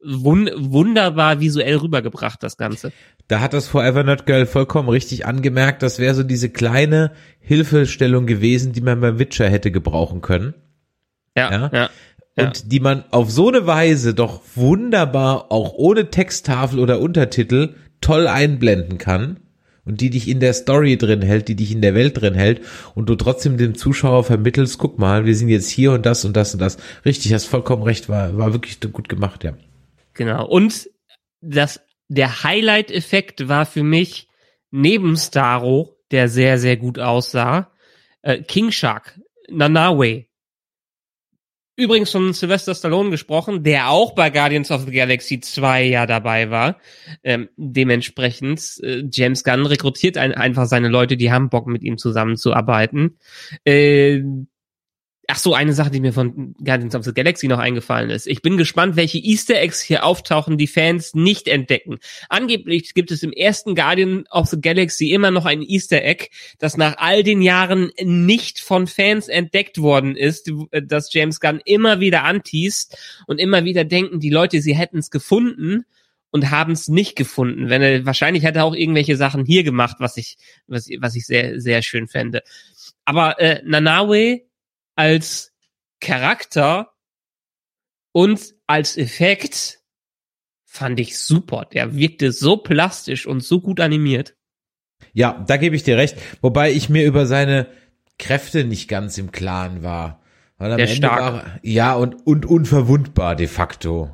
wun 0.03 0.49
wunderbar 0.55 1.39
visuell 1.39 1.77
rübergebracht, 1.77 2.41
das 2.43 2.57
Ganze. 2.57 2.91
Da 3.27 3.39
hat 3.39 3.53
das 3.53 3.67
Forever 3.67 4.03
Not 4.03 4.25
Girl 4.25 4.45
vollkommen 4.45 4.89
richtig 4.89 5.25
angemerkt. 5.25 5.81
Das 5.81 5.99
wäre 5.99 6.13
so 6.15 6.23
diese 6.23 6.49
kleine 6.49 7.11
Hilfestellung 7.39 8.25
gewesen, 8.25 8.73
die 8.73 8.81
man 8.81 8.99
beim 8.99 9.19
Witcher 9.19 9.49
hätte 9.49 9.71
gebrauchen 9.71 10.21
können. 10.21 10.53
Ja, 11.35 11.51
Ja. 11.51 11.69
ja. 11.73 11.89
Ja. 12.35 12.45
Und 12.47 12.71
die 12.71 12.79
man 12.79 13.03
auf 13.11 13.29
so 13.29 13.49
eine 13.49 13.67
Weise 13.67 14.15
doch 14.15 14.41
wunderbar, 14.55 15.51
auch 15.51 15.73
ohne 15.75 16.09
Texttafel 16.09 16.79
oder 16.79 16.99
Untertitel, 16.99 17.75
toll 18.01 18.27
einblenden 18.27 18.97
kann. 18.97 19.37
und 19.85 19.99
die 20.01 20.09
dich 20.09 20.29
in 20.29 20.39
der 20.39 20.53
Story 20.53 20.97
drin 20.97 21.21
hält, 21.21 21.47
die 21.49 21.55
dich 21.55 21.71
in 21.73 21.81
der 21.81 21.93
Welt 21.93 22.19
drin 22.21 22.33
hält 22.35 22.61
und 22.95 23.09
du 23.09 23.15
trotzdem 23.15 23.57
dem 23.57 23.75
Zuschauer 23.75 24.23
vermittelst, 24.23 24.77
guck 24.77 24.97
mal, 24.97 25.25
wir 25.25 25.35
sind 25.35 25.49
jetzt 25.49 25.69
hier 25.69 25.91
und 25.91 26.05
das 26.05 26.23
und 26.25 26.35
das 26.37 26.53
und 26.53 26.61
das. 26.61 26.77
Richtig, 27.05 27.33
hast 27.33 27.45
vollkommen 27.47 27.83
recht, 27.83 28.07
war, 28.09 28.37
war 28.37 28.53
wirklich 28.53 28.79
gut 28.79 29.09
gemacht, 29.09 29.43
ja. 29.43 29.53
Genau. 30.13 30.45
Und 30.45 30.89
das, 31.41 31.81
der 32.07 32.43
Highlight-Effekt 32.43 33.47
war 33.47 33.65
für 33.65 33.83
mich 33.83 34.27
neben 34.71 35.15
Starro, 35.17 35.97
der 36.11 36.29
sehr, 36.29 36.57
sehr 36.57 36.77
gut 36.77 36.99
aussah, 36.99 37.71
äh, 38.21 38.41
King 38.41 38.71
Shark, 38.71 39.19
Nanawe. 39.49 40.25
Übrigens 41.75 42.11
von 42.11 42.33
Sylvester 42.33 42.75
Stallone 42.75 43.09
gesprochen, 43.09 43.63
der 43.63 43.89
auch 43.89 44.13
bei 44.13 44.29
Guardians 44.29 44.69
of 44.69 44.85
the 44.85 44.91
Galaxy 44.91 45.39
2 45.39 45.85
ja 45.85 46.05
dabei 46.05 46.51
war. 46.51 46.79
Ähm, 47.23 47.49
dementsprechend, 47.57 48.79
äh, 48.83 49.03
James 49.11 49.43
Gunn 49.43 49.65
rekrutiert 49.65 50.17
ein, 50.17 50.33
einfach 50.33 50.67
seine 50.67 50.87
Leute, 50.87 51.17
die 51.17 51.31
haben 51.31 51.49
Bock 51.49 51.65
mit 51.65 51.81
ihm 51.81 51.97
zusammenzuarbeiten. 51.97 53.17
Äh, 53.65 54.21
Ach 55.27 55.37
so, 55.37 55.53
eine 55.53 55.71
Sache, 55.71 55.89
die 55.89 56.01
mir 56.01 56.11
von 56.11 56.53
Guardians 56.61 56.95
of 56.95 57.05
the 57.05 57.13
Galaxy 57.13 57.47
noch 57.47 57.59
eingefallen 57.59 58.09
ist. 58.09 58.27
Ich 58.27 58.41
bin 58.41 58.57
gespannt, 58.57 58.97
welche 58.97 59.19
Easter 59.19 59.55
Eggs 59.55 59.79
hier 59.79 60.03
auftauchen, 60.03 60.57
die 60.57 60.67
Fans 60.67 61.13
nicht 61.13 61.47
entdecken. 61.47 61.99
Angeblich 62.27 62.93
gibt 62.93 63.09
es 63.09 63.23
im 63.23 63.31
ersten 63.31 63.73
Guardian 63.73 64.25
of 64.31 64.47
the 64.47 64.59
Galaxy 64.59 65.11
immer 65.11 65.31
noch 65.31 65.45
ein 65.45 65.61
Easter 65.61 66.03
Egg, 66.03 66.27
das 66.59 66.75
nach 66.75 66.97
all 66.97 67.23
den 67.23 67.41
Jahren 67.41 67.91
nicht 68.03 68.59
von 68.59 68.85
Fans 68.85 69.29
entdeckt 69.29 69.77
worden 69.77 70.17
ist, 70.17 70.51
das 70.71 71.13
James 71.13 71.39
Gunn 71.39 71.61
immer 71.63 72.01
wieder 72.01 72.25
anteast 72.25 72.97
und 73.25 73.39
immer 73.39 73.63
wieder 73.63 73.85
denken, 73.85 74.19
die 74.19 74.29
Leute, 74.29 74.61
sie 74.61 74.75
hätten 74.75 74.97
es 74.97 75.09
gefunden 75.09 75.85
und 76.31 76.51
haben 76.51 76.73
es 76.73 76.89
nicht 76.89 77.15
gefunden. 77.15 77.69
Wenn 77.69 77.81
er 77.81 78.05
wahrscheinlich 78.05 78.43
hätte 78.43 78.59
er 78.59 78.65
auch 78.65 78.75
irgendwelche 78.75 79.15
Sachen 79.15 79.45
hier 79.45 79.63
gemacht, 79.63 79.97
was 79.99 80.17
ich 80.17 80.35
was, 80.67 80.89
was 80.99 81.15
ich 81.15 81.25
sehr 81.25 81.61
sehr 81.61 81.81
schön 81.81 82.09
fände. 82.09 82.41
Aber 83.05 83.39
äh, 83.39 83.61
Nanawe 83.63 84.41
als 84.95 85.53
Charakter 85.99 86.93
und 88.11 88.53
als 88.67 88.97
Effekt 88.97 89.79
fand 90.65 90.99
ich 90.99 91.19
super. 91.19 91.65
Der 91.71 91.95
wirkte 91.95 92.31
so 92.31 92.57
plastisch 92.57 93.25
und 93.27 93.41
so 93.41 93.61
gut 93.61 93.79
animiert. 93.79 94.35
Ja, 95.13 95.43
da 95.47 95.57
gebe 95.57 95.75
ich 95.75 95.83
dir 95.83 95.97
recht. 95.97 96.17
Wobei 96.41 96.71
ich 96.71 96.89
mir 96.89 97.05
über 97.05 97.25
seine 97.25 97.67
Kräfte 98.17 98.63
nicht 98.63 98.87
ganz 98.87 99.17
im 99.17 99.31
Klaren 99.31 99.83
war. 99.83 100.21
Weil 100.57 100.71
am 100.71 100.77
Der 100.77 100.87
Ende 100.87 100.97
stark. 100.97 101.19
war 101.21 101.59
ja 101.61 101.93
und 101.95 102.25
und 102.25 102.45
unverwundbar 102.45 103.35
de 103.35 103.47
facto. 103.47 104.09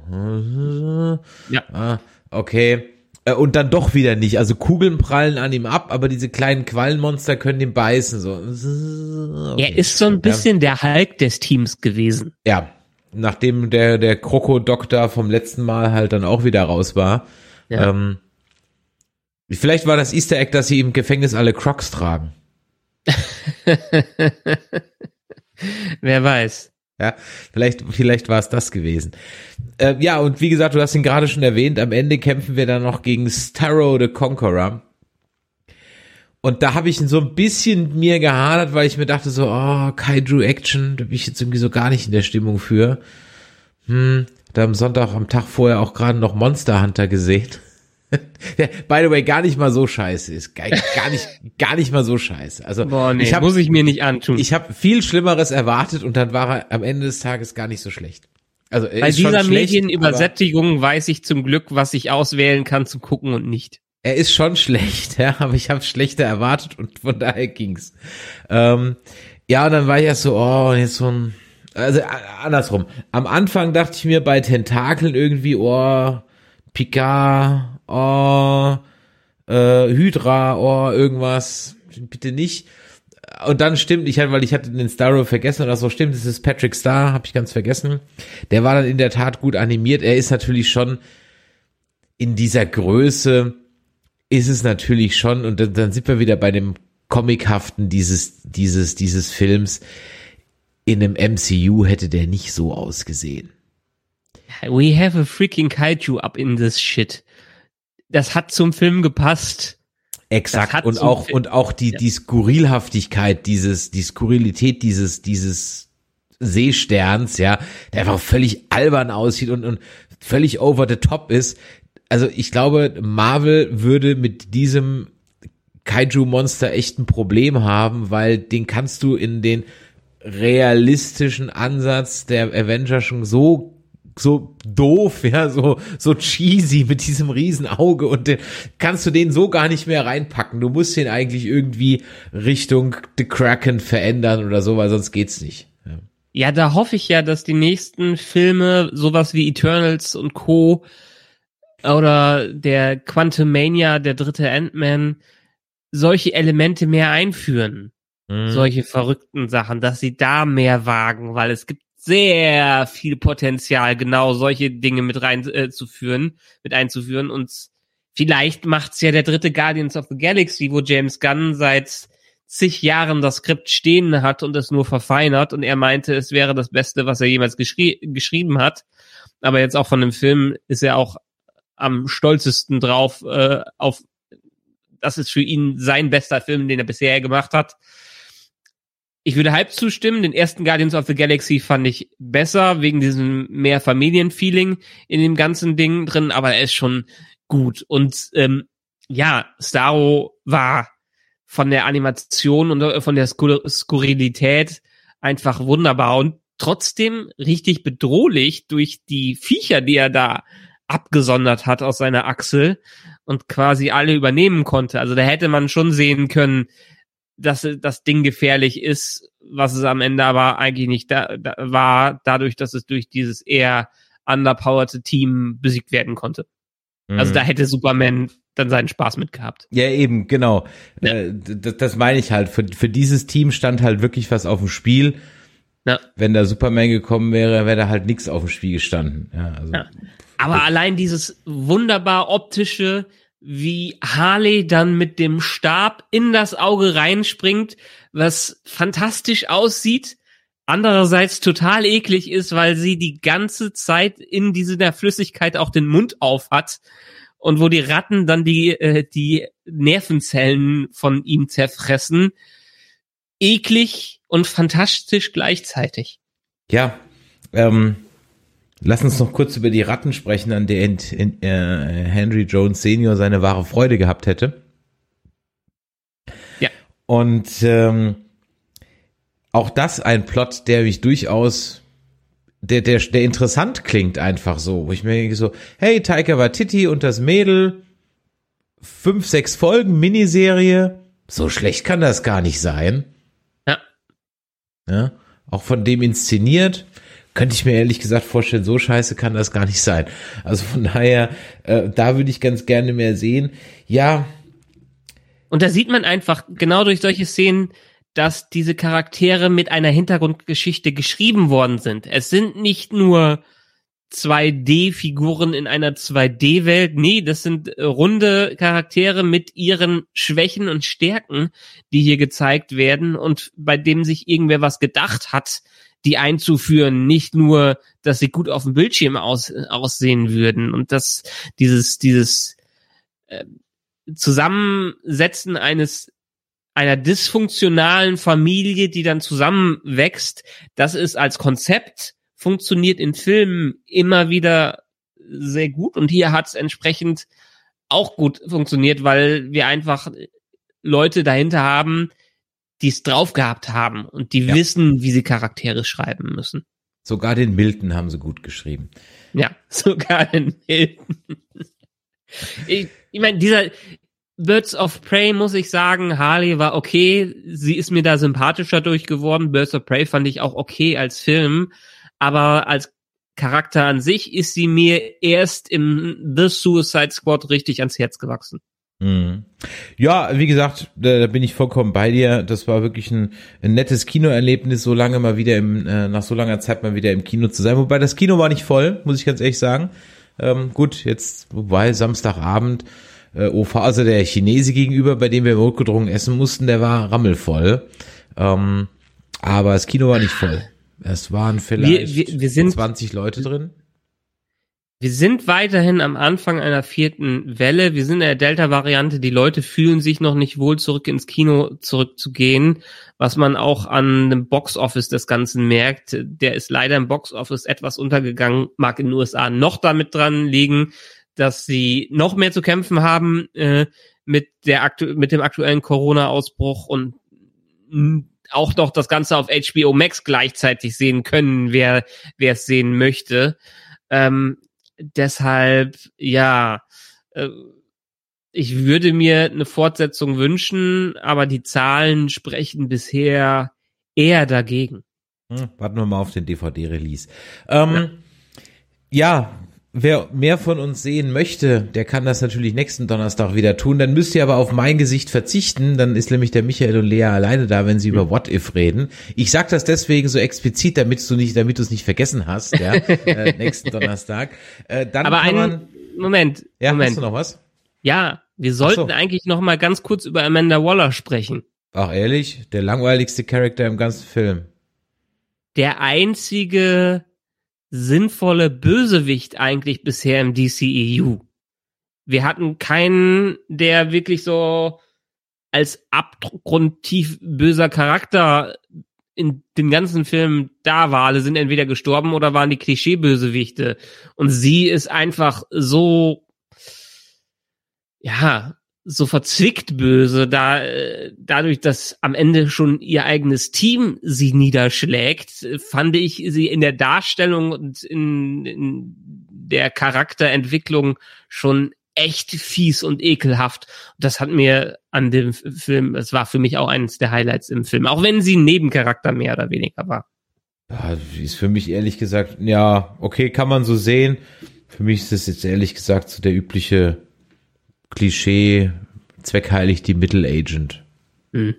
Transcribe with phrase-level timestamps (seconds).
[1.49, 1.63] Ja.
[1.71, 1.99] Ah,
[2.31, 2.89] okay.
[3.25, 4.37] Äh, Und dann doch wieder nicht.
[4.37, 8.19] Also Kugeln prallen an ihm ab, aber diese kleinen Quallenmonster können ihn beißen.
[8.19, 8.33] So.
[9.53, 9.61] Okay.
[9.63, 12.33] Er ist so ein bisschen der Hulk des Teams gewesen.
[12.45, 12.69] Ja,
[13.13, 17.25] nachdem der, der Krokodoktor vom letzten Mal halt dann auch wieder raus war.
[17.67, 17.89] Ja.
[17.89, 18.17] Ähm,
[19.49, 22.33] vielleicht war das Easter Egg, dass sie im Gefängnis alle Crocs tragen.
[26.01, 26.71] Wer weiß.
[26.99, 27.15] Ja,
[27.53, 29.11] vielleicht, vielleicht war es das gewesen.
[29.77, 32.65] Äh, ja, und wie gesagt, du hast ihn gerade schon erwähnt, am Ende kämpfen wir
[32.65, 34.81] dann noch gegen Starrow the Conqueror.
[36.41, 39.91] Und da habe ich so ein bisschen mir gehadert, weil ich mir dachte so, oh,
[39.91, 42.99] Kaiju Action, da bin ich jetzt irgendwie so gar nicht in der Stimmung für.
[43.87, 47.49] Hm, da am Sonntag, am Tag vorher auch gerade noch Monster Hunter gesehen.
[48.57, 50.55] Der, by the way, gar nicht mal so scheiße ist.
[50.55, 51.27] Gar, gar nicht,
[51.59, 52.65] gar nicht mal so scheiße.
[52.65, 54.39] Also, Boah, nee, ich hab, muss ich mir nicht antun.
[54.39, 57.81] ich habe viel Schlimmeres erwartet und dann war er am Ende des Tages gar nicht
[57.81, 58.27] so schlecht.
[58.71, 63.33] Also Bei dieser schlecht, Medienübersättigung weiß ich zum Glück, was ich auswählen kann zu gucken
[63.33, 63.81] und nicht.
[64.03, 67.93] Er ist schon schlecht, ja, aber ich habe schlechter erwartet und von daher ging's.
[68.49, 68.95] Ähm,
[69.49, 71.33] ja, und dann war ich erst so, oh, jetzt so ein,
[71.73, 72.01] also
[72.43, 72.85] andersrum.
[73.11, 76.19] Am Anfang dachte ich mir bei Tentakeln irgendwie, oh,
[76.73, 78.77] Picard, oh,
[79.47, 81.75] äh, Hydra, oh, irgendwas,
[82.09, 82.67] bitte nicht.
[83.45, 86.25] Und dann stimmt, ich hatte, weil ich hatte den Starro vergessen oder so, stimmt, es
[86.25, 87.99] ist Patrick Star, habe ich ganz vergessen.
[88.51, 90.01] Der war dann in der Tat gut animiert.
[90.01, 90.99] Er ist natürlich schon
[92.17, 93.55] in dieser Größe,
[94.29, 96.75] ist es natürlich schon, und dann, dann sind wir wieder bei dem
[97.07, 99.81] Comichaften dieses, dieses, dieses Films.
[100.85, 103.49] In einem MCU hätte der nicht so ausgesehen.
[104.63, 107.23] We have a freaking Kaiju up in this shit.
[108.09, 109.77] Das hat zum Film gepasst.
[110.29, 110.85] Exakt.
[110.85, 115.89] Und auch, und auch die, die Skurrilhaftigkeit dieses, die Skurrilität dieses, dieses
[116.39, 117.59] Seesterns, ja,
[117.93, 119.79] der einfach völlig albern aussieht und, und
[120.19, 121.57] völlig over the top ist.
[122.09, 125.07] Also ich glaube, Marvel würde mit diesem
[125.83, 129.63] Kaiju-Monster echt ein Problem haben, weil den kannst du in den
[130.21, 133.78] realistischen Ansatz der Avenger schon so
[134.19, 138.39] so doof, ja, so, so cheesy mit diesem riesen Auge und den,
[138.77, 140.59] kannst du den so gar nicht mehr reinpacken.
[140.59, 142.03] Du musst den eigentlich irgendwie
[142.33, 145.67] Richtung The Kraken verändern oder so, weil sonst geht's nicht.
[145.85, 145.99] Ja.
[146.31, 150.85] Ja, da hoffe ich ja, dass die nächsten Filme, sowas wie Eternals und Co.
[151.83, 155.17] oder der Quantumania, der dritte Ant-Man,
[155.91, 157.91] solche Elemente mehr einführen.
[158.27, 158.49] Mhm.
[158.49, 164.33] Solche verrückten Sachen, dass sie da mehr wagen, weil es gibt sehr viel Potenzial, genau
[164.33, 167.51] solche Dinge mit reinzuführen, äh, mit einzuführen und
[168.15, 172.07] vielleicht macht's ja der dritte Guardians of the Galaxy, wo James Gunn seit
[172.45, 176.55] zig Jahren das Skript stehen hat und es nur verfeinert und er meinte, es wäre
[176.55, 178.85] das Beste, was er jemals geschrie geschrieben hat.
[179.41, 181.17] Aber jetzt auch von dem Film ist er auch
[181.75, 184.01] am stolzesten drauf, äh, auf
[185.01, 187.75] das ist für ihn sein bester Film, den er bisher gemacht hat.
[189.29, 190.23] Ich würde halb zustimmen.
[190.23, 195.35] Den ersten Guardians of the Galaxy fand ich besser, wegen diesem mehr Familienfeeling in dem
[195.35, 197.05] ganzen Ding drin, aber er ist schon
[197.47, 197.85] gut.
[197.87, 198.63] Und ähm,
[199.07, 200.89] ja, Starro war
[201.45, 204.81] von der Animation und äh, von der Skur Skurrilität
[205.21, 210.41] einfach wunderbar und trotzdem richtig bedrohlich durch die Viecher, die er da
[210.87, 212.81] abgesondert hat aus seiner Achsel
[213.25, 214.99] und quasi alle übernehmen konnte.
[214.99, 216.65] Also da hätte man schon sehen können,
[217.39, 222.21] dass das Ding gefährlich ist, was es am Ende aber eigentlich nicht da, da war,
[222.25, 223.89] dadurch, dass es durch dieses eher
[224.25, 226.45] underpowerte Team besiegt werden konnte.
[227.07, 227.35] Also Mhm.
[227.35, 229.67] da hätte Superman dann seinen Spaß mit gehabt.
[229.71, 230.67] Ja, eben, genau.
[231.01, 231.13] Ja.
[231.13, 232.49] Äh, das, das meine ich halt.
[232.49, 235.15] Für, für dieses Team stand halt wirklich was auf dem Spiel.
[235.85, 235.99] Ja.
[236.15, 239.31] Wenn da Superman gekommen wäre, wäre da halt nichts auf dem Spiel gestanden.
[239.33, 239.73] Ja, also.
[240.37, 243.07] Aber allein dieses wunderbar optische,
[243.41, 247.77] wie Harley dann mit dem Stab in das Auge reinspringt,
[248.11, 250.17] was fantastisch aussieht,
[250.65, 256.21] andererseits total eklig ist, weil sie die ganze Zeit in dieser Flüssigkeit auch den Mund
[256.21, 256.79] auf hat
[257.37, 262.31] und wo die Ratten dann die äh, die Nervenzellen von ihm zerfressen.
[263.39, 266.19] Eklig und fantastisch gleichzeitig.
[266.69, 266.99] Ja,
[267.53, 267.95] ähm,
[268.81, 273.41] lass uns noch kurz über die Ratten sprechen, an der äh, Henry Jones Senior seine
[273.41, 274.61] wahre Freude gehabt hätte.
[276.59, 276.69] Ja.
[277.05, 278.15] Und ähm,
[279.51, 281.81] auch das ein Plot, der mich durchaus,
[282.61, 286.87] der, der, der interessant klingt einfach so, wo ich mir denke so, hey, Taika Waititi
[286.87, 287.83] und das Mädel,
[288.81, 293.05] fünf, sechs Folgen, Miniserie, so schlecht kann das gar nicht sein.
[293.67, 293.77] Ja.
[294.89, 295.11] Ja,
[295.49, 296.85] auch von dem inszeniert.
[297.39, 300.07] Könnte ich mir ehrlich gesagt vorstellen, so scheiße kann das gar nicht sein.
[300.43, 301.29] Also von daher,
[301.63, 303.51] äh, da würde ich ganz gerne mehr sehen.
[303.87, 304.27] Ja,
[305.47, 307.69] Und da sieht man einfach genau durch solche Szenen,
[308.13, 312.07] dass diese Charaktere mit einer Hintergrundgeschichte geschrieben worden sind.
[312.07, 313.41] Es sind nicht nur
[314.11, 316.95] 2D-Figuren in einer 2D-Welt.
[316.95, 321.51] Nee, das sind äh, runde Charaktere mit ihren Schwächen und Stärken,
[321.93, 325.61] die hier gezeigt werden und bei dem sich irgendwer was gedacht hat,
[326.05, 327.07] die einzuführen.
[327.07, 331.23] Nicht nur, dass sie gut auf dem Bildschirm aus, aussehen würden und dass
[331.59, 332.57] dieses, dieses
[333.27, 333.45] äh,
[334.15, 336.11] Zusammensetzen eines
[336.73, 340.43] einer dysfunktionalen Familie, die dann zusammenwächst,
[340.75, 344.83] das ist als Konzept funktioniert in Filmen immer wieder
[345.29, 347.27] sehr gut und hier hat es entsprechend
[347.89, 350.09] auch gut funktioniert, weil wir einfach
[350.81, 352.11] Leute dahinter haben,
[352.81, 354.55] die es drauf gehabt haben und die Ja.
[354.55, 356.65] wissen, wie sie Charaktere schreiben müssen.
[357.03, 358.89] sogar den Milton haben sie gut geschrieben.
[359.33, 361.17] Ja, sogar in Milton.
[362.67, 363.71] ich ich meine, dieser
[364.37, 367.35] Birds of Prey, muss ich sagen, Harley war okay.
[367.47, 369.51] Sie ist mir da sympathischer durchgeworden.
[369.51, 371.73] Birds of Prey fand ich auch okay als Film.
[372.19, 372.93] Aber als
[373.35, 378.59] Charakter an sich ist sie mir erst im The Suicide Squad richtig ans Herz gewachsen.
[378.99, 379.43] Mhm.
[379.97, 382.43] Ja, wie gesagt, da, da bin ich vollkommen bei dir.
[382.43, 383.31] Das war wirklich ein,
[383.61, 387.11] ein nettes Kinoerlebnis, so lange mal wieder im, äh, nach so langer Zeit mal wieder
[387.11, 387.77] im Kino zu sein.
[387.77, 389.89] Wobei das Kino war nicht voll, muss ich ganz ehrlich sagen.
[390.37, 392.85] Ähm, gut, jetzt, wobei Samstagabend,
[393.35, 397.83] äh, OV, also der Chinese gegenüber, bei dem wir notgedrungen essen mussten, der war rammelvoll.
[398.37, 398.87] Ähm,
[399.41, 400.61] aber das Kino war nicht voll.
[401.01, 403.69] Es waren vielleicht Wir- wir- wir sind- 20 Leute drin.
[405.01, 407.95] Wir sind weiterhin am Anfang einer vierten Welle.
[407.95, 409.21] Wir sind in der Delta-Variante.
[409.21, 412.83] Die Leute fühlen sich noch nicht wohl, zurück ins Kino zurückzugehen,
[413.17, 416.17] was man auch an dem Box-Office des Ganzen merkt.
[416.19, 420.91] Der ist leider im Box-Office etwas untergegangen, mag in den USA noch damit dran liegen,
[421.33, 423.85] dass sie noch mehr zu kämpfen haben äh,
[424.25, 427.15] mit der aktu mit dem aktuellen Corona-Ausbruch und
[428.51, 432.03] auch noch das Ganze auf HBO Max gleichzeitig sehen können, wer
[432.37, 433.57] wer es sehen möchte.
[434.09, 434.57] Ähm,
[434.99, 436.81] deshalb, ja,
[437.31, 437.49] äh,
[438.51, 443.71] ich würde mir eine Fortsetzung wünschen, aber die Zahlen sprechen bisher
[444.15, 445.03] eher dagegen.
[445.51, 447.27] Hm, warten wir mal auf den DVD-Release.
[447.67, 448.23] Ähm,
[449.11, 449.51] ja.
[449.93, 453.99] Wer mehr von uns sehen möchte, der kann das natürlich nächsten Donnerstag wieder tun.
[453.99, 455.97] Dann müsst ihr aber auf mein Gesicht verzichten.
[455.97, 459.09] Dann ist nämlich der Michael und Lea alleine da, wenn sie über What If reden.
[459.35, 462.77] Ich sag das deswegen so explizit, damit du nicht, damit du es nicht vergessen hast,
[462.79, 462.93] ja,
[463.25, 464.51] äh, nächsten Donnerstag.
[464.87, 465.87] Äh, dann aber kann ein man,
[466.17, 467.11] Moment, ja, Moment.
[467.11, 467.59] hast du noch was?
[468.01, 469.13] Ja, wir sollten so.
[469.13, 471.63] eigentlich noch mal ganz kurz über Amanda Waller sprechen.
[471.93, 474.65] Ach ehrlich, der langweiligste Charakter im ganzen Film.
[475.75, 477.23] Der einzige
[477.89, 481.37] sinnvolle Bösewicht eigentlich bisher im DCEU.
[482.25, 484.99] Wir hatten keinen, der wirklich so
[485.71, 488.77] als abgrundtief böser Charakter
[489.35, 491.27] in den ganzen Filmen da war.
[491.27, 493.97] Alle sind entweder gestorben oder waren die Klischeebösewichte.
[494.35, 496.45] Und sie ist einfach so,
[498.19, 504.53] ja, so verzwickt böse, da äh, dadurch, dass am Ende schon ihr eigenes Team sie
[504.53, 509.15] niederschlägt, fand ich sie in der Darstellung und in, in
[509.49, 513.87] der Charakterentwicklung schon echt fies und ekelhaft.
[514.19, 517.85] Das hat mir an dem Film, es war für mich auch eines der Highlights im
[517.85, 520.25] Film, auch wenn sie ein Nebencharakter mehr oder weniger war.
[521.41, 524.37] Ist für mich ehrlich gesagt, ja, okay, kann man so sehen.
[524.87, 527.28] Für mich ist es jetzt ehrlich gesagt so der übliche
[528.09, 528.91] Klischee,
[529.43, 531.03] zweckheilig die Mittelagent.
[531.53, 531.75] Hm.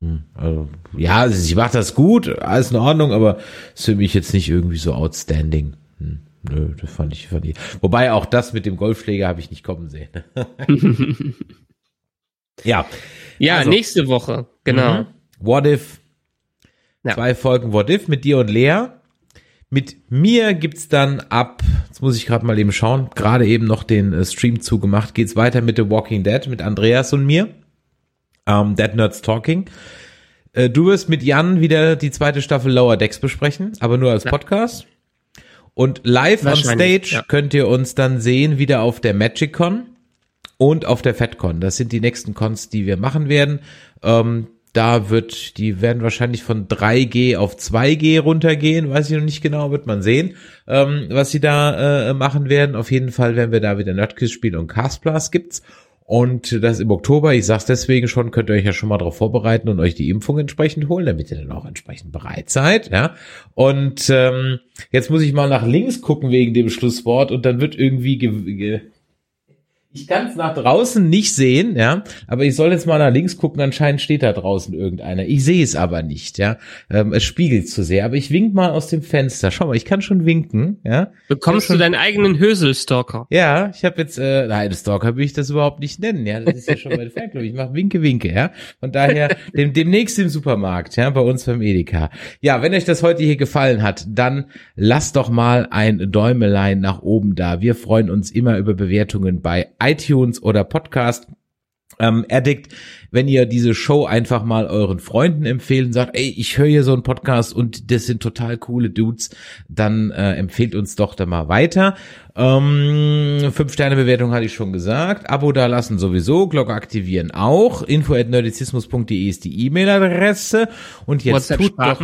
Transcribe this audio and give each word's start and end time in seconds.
Hm, 0.00 0.22
Also, 0.34 0.68
ja, 0.96 1.28
sie 1.28 1.54
macht 1.54 1.74
das 1.74 1.94
gut, 1.94 2.28
alles 2.40 2.70
in 2.70 2.76
Ordnung, 2.78 3.12
aber 3.12 3.38
ist 3.74 3.84
für 3.84 3.94
mich 3.96 4.14
jetzt 4.14 4.32
nicht 4.32 4.48
irgendwie 4.48 4.78
so 4.78 4.94
outstanding. 4.94 5.74
Hm, 5.98 6.20
nö, 6.48 6.74
das 6.80 6.90
fand 6.90 7.12
ich, 7.12 7.28
fand 7.28 7.44
ich. 7.44 7.56
Wobei 7.80 8.12
auch 8.12 8.24
das 8.26 8.52
mit 8.52 8.64
dem 8.66 8.76
Golfschläger 8.76 9.28
habe 9.28 9.40
ich 9.40 9.50
nicht 9.50 9.62
kommen 9.64 9.88
sehen. 9.90 10.08
ja. 12.64 12.86
Ja, 13.38 13.56
Also- 13.58 13.70
nächste 13.70 14.06
Woche, 14.06 14.46
genau. 14.64 15.00
Mhm. 15.02 15.06
What 15.38 15.66
if? 15.66 16.00
Ja. 17.02 17.14
Zwei 17.14 17.34
Folgen 17.34 17.72
What 17.72 17.88
if 17.90 18.08
mit 18.08 18.24
dir 18.24 18.38
und 18.38 18.48
Lea. 18.50 18.86
Mit 19.70 20.10
mir 20.10 20.52
gibt's 20.54 20.88
dann 20.88 21.20
ab, 21.20 21.62
jetzt 21.90 22.02
muss 22.02 22.16
ich 22.16 22.24
gerade 22.24 22.46
mal 22.46 22.56
eben 22.58 22.70
schauen, 22.70 23.10
gerade 23.16 23.46
eben 23.46 23.66
noch 23.66 23.82
den 23.82 24.12
äh, 24.12 24.24
Stream 24.24 24.60
zugemacht, 24.60 25.14
geht's 25.14 25.34
weiter 25.34 25.60
mit 25.60 25.76
The 25.76 25.90
Walking 25.90 26.22
Dead, 26.22 26.46
mit 26.46 26.62
Andreas 26.62 27.12
und 27.12 27.26
mir. 27.26 27.48
Ähm, 28.46 28.76
Dead 28.76 28.94
Nerds 28.94 29.22
Talking. 29.22 29.66
Äh, 30.52 30.70
du 30.70 30.86
wirst 30.86 31.08
mit 31.08 31.24
Jan 31.24 31.60
wieder 31.60 31.96
die 31.96 32.12
zweite 32.12 32.42
Staffel 32.42 32.72
Lower 32.72 32.96
Decks 32.96 33.18
besprechen, 33.18 33.72
aber 33.80 33.98
nur 33.98 34.12
als. 34.12 34.24
Podcast. 34.24 34.86
Und 35.74 36.02
live 36.04 36.44
on 36.46 36.56
Stage 36.56 37.10
ja. 37.10 37.22
könnt 37.26 37.54
ihr 37.54 37.66
uns 37.66 37.94
dann 37.94 38.20
sehen, 38.20 38.58
wieder 38.58 38.82
auf 38.82 39.00
der 39.00 39.14
MagicCon 39.14 39.86
und 40.58 40.84
auf 40.84 41.02
der 41.02 41.14
FedCon. 41.14 41.60
Das 41.60 41.76
sind 41.76 41.90
die 41.90 42.00
nächsten 42.00 42.34
Cons, 42.34 42.68
die 42.68 42.86
wir 42.86 42.98
machen 42.98 43.28
werden. 43.28 43.60
Ähm, 44.02 44.46
da 44.72 45.10
wird, 45.10 45.58
die 45.58 45.80
werden 45.80 46.02
wahrscheinlich 46.02 46.42
von 46.42 46.68
3G 46.68 47.36
auf 47.36 47.56
2G 47.56 48.20
runtergehen, 48.20 48.90
weiß 48.90 49.10
ich 49.10 49.16
noch 49.16 49.24
nicht 49.24 49.42
genau, 49.42 49.70
wird 49.70 49.86
man 49.86 50.02
sehen, 50.02 50.34
ähm, 50.68 51.06
was 51.10 51.30
sie 51.30 51.40
da 51.40 52.10
äh, 52.10 52.14
machen 52.14 52.48
werden. 52.48 52.76
Auf 52.76 52.90
jeden 52.90 53.10
Fall 53.10 53.36
werden 53.36 53.52
wir 53.52 53.60
da 53.60 53.78
wieder 53.78 53.94
Nerdquiz 53.94 54.30
spielen 54.30 54.56
und 54.56 54.68
Castblast 54.68 55.32
gibt's. 55.32 55.62
Und 56.10 56.64
das 56.64 56.80
im 56.80 56.90
Oktober, 56.90 57.34
ich 57.34 57.46
sag's 57.46 57.66
deswegen 57.66 58.08
schon, 58.08 58.32
könnt 58.32 58.50
ihr 58.50 58.56
euch 58.56 58.64
ja 58.64 58.72
schon 58.72 58.88
mal 58.88 58.98
darauf 58.98 59.16
vorbereiten 59.16 59.68
und 59.68 59.78
euch 59.78 59.94
die 59.94 60.10
Impfung 60.10 60.40
entsprechend 60.40 60.88
holen, 60.88 61.06
damit 61.06 61.30
ihr 61.30 61.36
dann 61.36 61.52
auch 61.52 61.64
entsprechend 61.64 62.10
bereit 62.10 62.50
seid, 62.50 62.90
ja. 62.90 63.14
Und 63.54 64.10
ähm, 64.10 64.58
jetzt 64.90 65.10
muss 65.10 65.22
ich 65.22 65.32
mal 65.32 65.48
nach 65.48 65.64
links 65.64 66.00
gucken 66.00 66.30
wegen 66.30 66.52
dem 66.52 66.68
Schlusswort 66.68 67.30
und 67.30 67.46
dann 67.46 67.60
wird 67.60 67.76
irgendwie 67.78 68.18
ge 68.18 68.30
ge 68.56 68.80
ich 69.92 70.06
kann 70.06 70.28
es 70.28 70.36
nach 70.36 70.54
draußen 70.54 71.08
nicht 71.08 71.34
sehen, 71.34 71.74
ja, 71.74 72.04
aber 72.28 72.44
ich 72.44 72.54
soll 72.54 72.70
jetzt 72.70 72.86
mal 72.86 72.98
nach 72.98 73.12
links 73.12 73.36
gucken, 73.36 73.60
anscheinend 73.60 74.00
steht 74.00 74.22
da 74.22 74.32
draußen 74.32 74.72
irgendeiner. 74.72 75.24
Ich 75.24 75.44
sehe 75.44 75.64
es 75.64 75.74
aber 75.74 76.02
nicht, 76.02 76.38
ja. 76.38 76.58
Ähm, 76.88 77.12
es 77.12 77.24
spiegelt 77.24 77.68
zu 77.68 77.82
sehr, 77.82 78.04
aber 78.04 78.14
ich 78.14 78.30
wink 78.30 78.54
mal 78.54 78.70
aus 78.70 78.86
dem 78.86 79.02
Fenster. 79.02 79.50
Schau 79.50 79.66
mal, 79.66 79.76
ich 79.76 79.84
kann 79.84 80.00
schon 80.00 80.24
winken, 80.24 80.78
ja. 80.84 81.10
Bekommst 81.28 81.70
du 81.70 81.76
deinen 81.76 81.96
eigenen 81.96 82.38
Hösel-Stalker? 82.38 83.26
Ja, 83.30 83.72
ich 83.74 83.84
habe 83.84 84.00
jetzt, 84.00 84.16
äh, 84.16 84.46
nein, 84.46 84.72
Stalker 84.72 85.16
will 85.16 85.24
ich 85.24 85.32
das 85.32 85.50
überhaupt 85.50 85.80
nicht 85.80 85.98
nennen, 85.98 86.24
ja. 86.24 86.38
Das 86.38 86.54
ist 86.54 86.68
ja 86.68 86.76
schon 86.76 86.92
mein 86.94 87.10
Fanclub. 87.10 87.42
Ich 87.42 87.54
mache 87.54 87.74
Winke, 87.74 88.00
Winke, 88.00 88.32
ja. 88.32 88.52
Von 88.78 88.92
daher 88.92 89.36
dem, 89.56 89.72
demnächst 89.72 90.20
im 90.20 90.28
Supermarkt, 90.28 90.94
ja, 90.94 91.10
bei 91.10 91.20
uns 91.20 91.46
beim 91.46 91.62
Edeka. 91.62 92.10
Ja, 92.40 92.62
wenn 92.62 92.74
euch 92.74 92.84
das 92.84 93.02
heute 93.02 93.24
hier 93.24 93.36
gefallen 93.36 93.82
hat, 93.82 94.06
dann 94.08 94.44
lasst 94.76 95.16
doch 95.16 95.30
mal 95.30 95.66
ein 95.72 96.12
Däumelein 96.12 96.78
nach 96.78 97.02
oben 97.02 97.34
da. 97.34 97.60
Wir 97.60 97.74
freuen 97.74 98.08
uns 98.08 98.30
immer 98.30 98.56
über 98.56 98.74
Bewertungen 98.74 99.40
bei 99.42 99.66
iTunes 99.82 100.42
oder 100.42 100.64
Podcast. 100.64 101.26
Ähm, 101.98 102.24
Addict, 102.30 102.74
wenn 103.10 103.28
ihr 103.28 103.46
diese 103.46 103.74
Show 103.74 104.04
einfach 104.06 104.44
mal 104.44 104.66
euren 104.66 105.00
Freunden 105.00 105.44
empfehlen, 105.44 105.92
sagt, 105.92 106.16
ey, 106.16 106.34
ich 106.36 106.58
höre 106.58 106.66
hier 106.66 106.84
so 106.84 106.92
einen 106.92 107.02
Podcast 107.02 107.54
und 107.54 107.90
das 107.90 108.06
sind 108.06 108.22
total 108.22 108.58
coole 108.58 108.90
Dudes, 108.90 109.30
dann 109.68 110.10
äh, 110.10 110.34
empfehlt 110.34 110.74
uns 110.74 110.96
doch 110.96 111.14
da 111.14 111.26
mal 111.26 111.48
weiter. 111.48 111.96
Ähm, 112.36 113.50
Fünf-Sterne-Bewertung 113.52 114.32
hatte 114.32 114.46
ich 114.46 114.54
schon 114.54 114.72
gesagt. 114.72 115.28
Abo 115.28 115.52
da 115.52 115.66
lassen 115.66 115.98
sowieso, 115.98 116.46
Glocke 116.46 116.72
aktivieren 116.72 117.32
auch. 117.32 117.82
Info 117.82 118.14
at 118.14 118.28
nerdizismus.de 118.28 119.28
ist 119.28 119.44
die 119.44 119.66
E-Mail-Adresse. 119.66 120.68
Und 121.06 121.24
jetzt 121.24 121.52
tut 121.52 121.74
doch, 121.78 122.00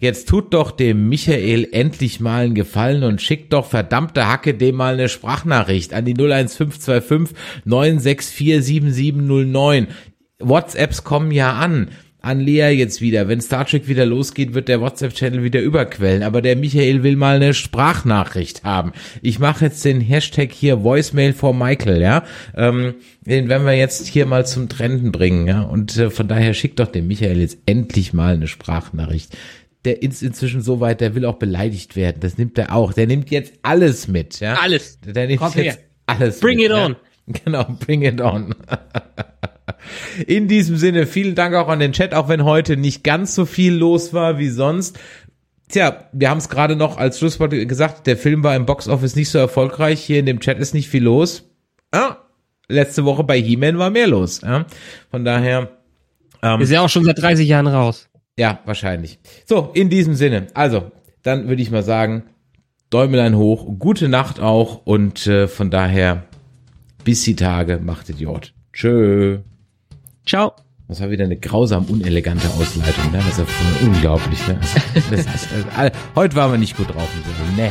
jetzt 0.00 0.28
tut 0.28 0.54
doch 0.54 0.70
dem 0.70 1.08
Michael 1.08 1.68
endlich 1.72 2.20
mal 2.20 2.44
einen 2.44 2.54
Gefallen 2.54 3.02
und 3.02 3.20
schickt 3.20 3.52
doch 3.52 3.66
verdammte 3.66 4.28
Hacke 4.28 4.54
dem 4.54 4.76
mal 4.76 4.94
eine 4.94 5.08
Sprachnachricht 5.08 5.92
an 5.92 6.04
die 6.04 6.14
01525 6.14 7.36
964 7.64 8.64
7709. 8.64 9.88
WhatsApps 10.48 11.04
kommen 11.04 11.30
ja 11.30 11.54
an. 11.54 11.88
An 12.20 12.40
Lea 12.40 12.70
jetzt 12.70 13.02
wieder. 13.02 13.28
Wenn 13.28 13.42
Star 13.42 13.66
Trek 13.66 13.86
wieder 13.86 14.06
losgeht, 14.06 14.54
wird 14.54 14.68
der 14.68 14.80
WhatsApp-Channel 14.80 15.42
wieder 15.42 15.60
überquellen. 15.60 16.22
Aber 16.22 16.40
der 16.40 16.56
Michael 16.56 17.02
will 17.02 17.16
mal 17.16 17.36
eine 17.36 17.52
Sprachnachricht 17.52 18.64
haben. 18.64 18.92
Ich 19.20 19.38
mache 19.38 19.66
jetzt 19.66 19.84
den 19.84 20.00
Hashtag 20.00 20.50
hier 20.50 20.82
Voicemail 20.82 21.34
for 21.34 21.52
Michael, 21.52 22.00
ja. 22.00 22.24
Ähm, 22.56 22.94
den 23.20 23.50
werden 23.50 23.66
wir 23.66 23.74
jetzt 23.74 24.06
hier 24.06 24.24
mal 24.24 24.46
zum 24.46 24.70
Trenden 24.70 25.12
bringen, 25.12 25.46
ja. 25.46 25.62
Und 25.62 25.98
äh, 25.98 26.08
von 26.08 26.26
daher 26.26 26.54
schickt 26.54 26.80
doch 26.80 26.88
dem 26.88 27.08
Michael 27.08 27.40
jetzt 27.40 27.58
endlich 27.66 28.14
mal 28.14 28.34
eine 28.36 28.48
Sprachnachricht. 28.48 29.36
Der 29.84 30.02
ist 30.02 30.22
inzwischen 30.22 30.62
so 30.62 30.80
weit, 30.80 31.02
der 31.02 31.14
will 31.14 31.26
auch 31.26 31.36
beleidigt 31.36 31.94
werden. 31.94 32.20
Das 32.20 32.38
nimmt 32.38 32.56
er 32.56 32.74
auch. 32.74 32.94
Der 32.94 33.06
nimmt 33.06 33.30
jetzt 33.30 33.52
alles 33.60 34.08
mit, 34.08 34.40
ja. 34.40 34.54
Alles. 34.54 34.98
Der 35.00 35.26
nimmt 35.26 35.40
Komm 35.40 35.52
jetzt 35.56 35.76
her. 35.76 35.78
alles 36.06 36.40
Bring 36.40 36.56
mit, 36.56 36.66
it 36.66 36.72
ja. 36.72 36.86
on. 36.86 36.96
Genau, 37.26 37.64
bring 37.80 38.02
it 38.02 38.20
on. 38.20 38.54
In 40.26 40.48
diesem 40.48 40.76
Sinne, 40.76 41.06
vielen 41.06 41.34
Dank 41.34 41.54
auch 41.54 41.68
an 41.68 41.78
den 41.80 41.92
Chat, 41.92 42.14
auch 42.14 42.28
wenn 42.28 42.44
heute 42.44 42.76
nicht 42.76 43.04
ganz 43.04 43.34
so 43.34 43.46
viel 43.46 43.74
los 43.74 44.12
war 44.12 44.38
wie 44.38 44.48
sonst. 44.48 44.98
Tja, 45.68 46.08
wir 46.12 46.30
haben 46.30 46.38
es 46.38 46.48
gerade 46.48 46.76
noch 46.76 46.98
als 46.98 47.18
Schlusswort 47.18 47.50
gesagt, 47.50 48.06
der 48.06 48.16
Film 48.16 48.42
war 48.44 48.54
im 48.54 48.66
Boxoffice 48.66 49.16
nicht 49.16 49.30
so 49.30 49.38
erfolgreich. 49.38 50.00
Hier 50.04 50.18
in 50.20 50.26
dem 50.26 50.40
Chat 50.40 50.58
ist 50.58 50.74
nicht 50.74 50.88
viel 50.88 51.02
los. 51.02 51.48
Ah, 51.90 52.16
letzte 52.68 53.04
Woche 53.04 53.24
bei 53.24 53.40
He-Man 53.40 53.78
war 53.78 53.90
mehr 53.90 54.06
los. 54.06 54.40
Ja? 54.42 54.66
Von 55.10 55.24
daher, 55.24 55.70
ähm, 56.42 56.60
Ist 56.60 56.70
ja 56.70 56.82
auch 56.82 56.88
schon 56.88 57.04
seit 57.04 57.20
30 57.20 57.48
Jahren 57.48 57.66
raus. 57.66 58.08
ja, 58.36 58.60
wahrscheinlich. 58.66 59.18
So, 59.46 59.70
in 59.74 59.88
diesem 59.90 60.14
Sinne. 60.14 60.48
Also, 60.54 60.90
dann 61.22 61.48
würde 61.48 61.62
ich 61.62 61.70
mal 61.70 61.82
sagen, 61.82 62.24
Däumelein 62.90 63.36
hoch, 63.36 63.78
gute 63.78 64.08
Nacht 64.08 64.40
auch 64.40 64.84
und 64.84 65.26
äh, 65.26 65.48
von 65.48 65.70
daher 65.70 66.24
bis 67.04 67.22
die 67.22 67.36
Tage, 67.36 67.80
macht 67.82 68.08
Idiot. 68.10 68.52
Tschö. 68.72 69.38
Ciao. 70.26 70.54
Das 70.88 71.00
war 71.00 71.10
wieder 71.10 71.24
eine 71.24 71.36
grausam 71.36 71.84
unelegante 71.86 72.48
Ausleitung, 72.48 73.10
ne? 73.10 73.18
Das 73.18 73.38
ist 73.38 73.38
ja 73.38 73.86
unglaublich, 73.86 74.46
ne? 74.46 74.58
Das, 74.60 75.10
das, 75.10 75.26
das, 75.26 75.48
das, 75.76 75.92
heute 76.14 76.36
waren 76.36 76.52
wir 76.52 76.58
nicht 76.58 76.76
gut 76.76 76.94
drauf, 76.94 77.08
ne? 77.56 77.70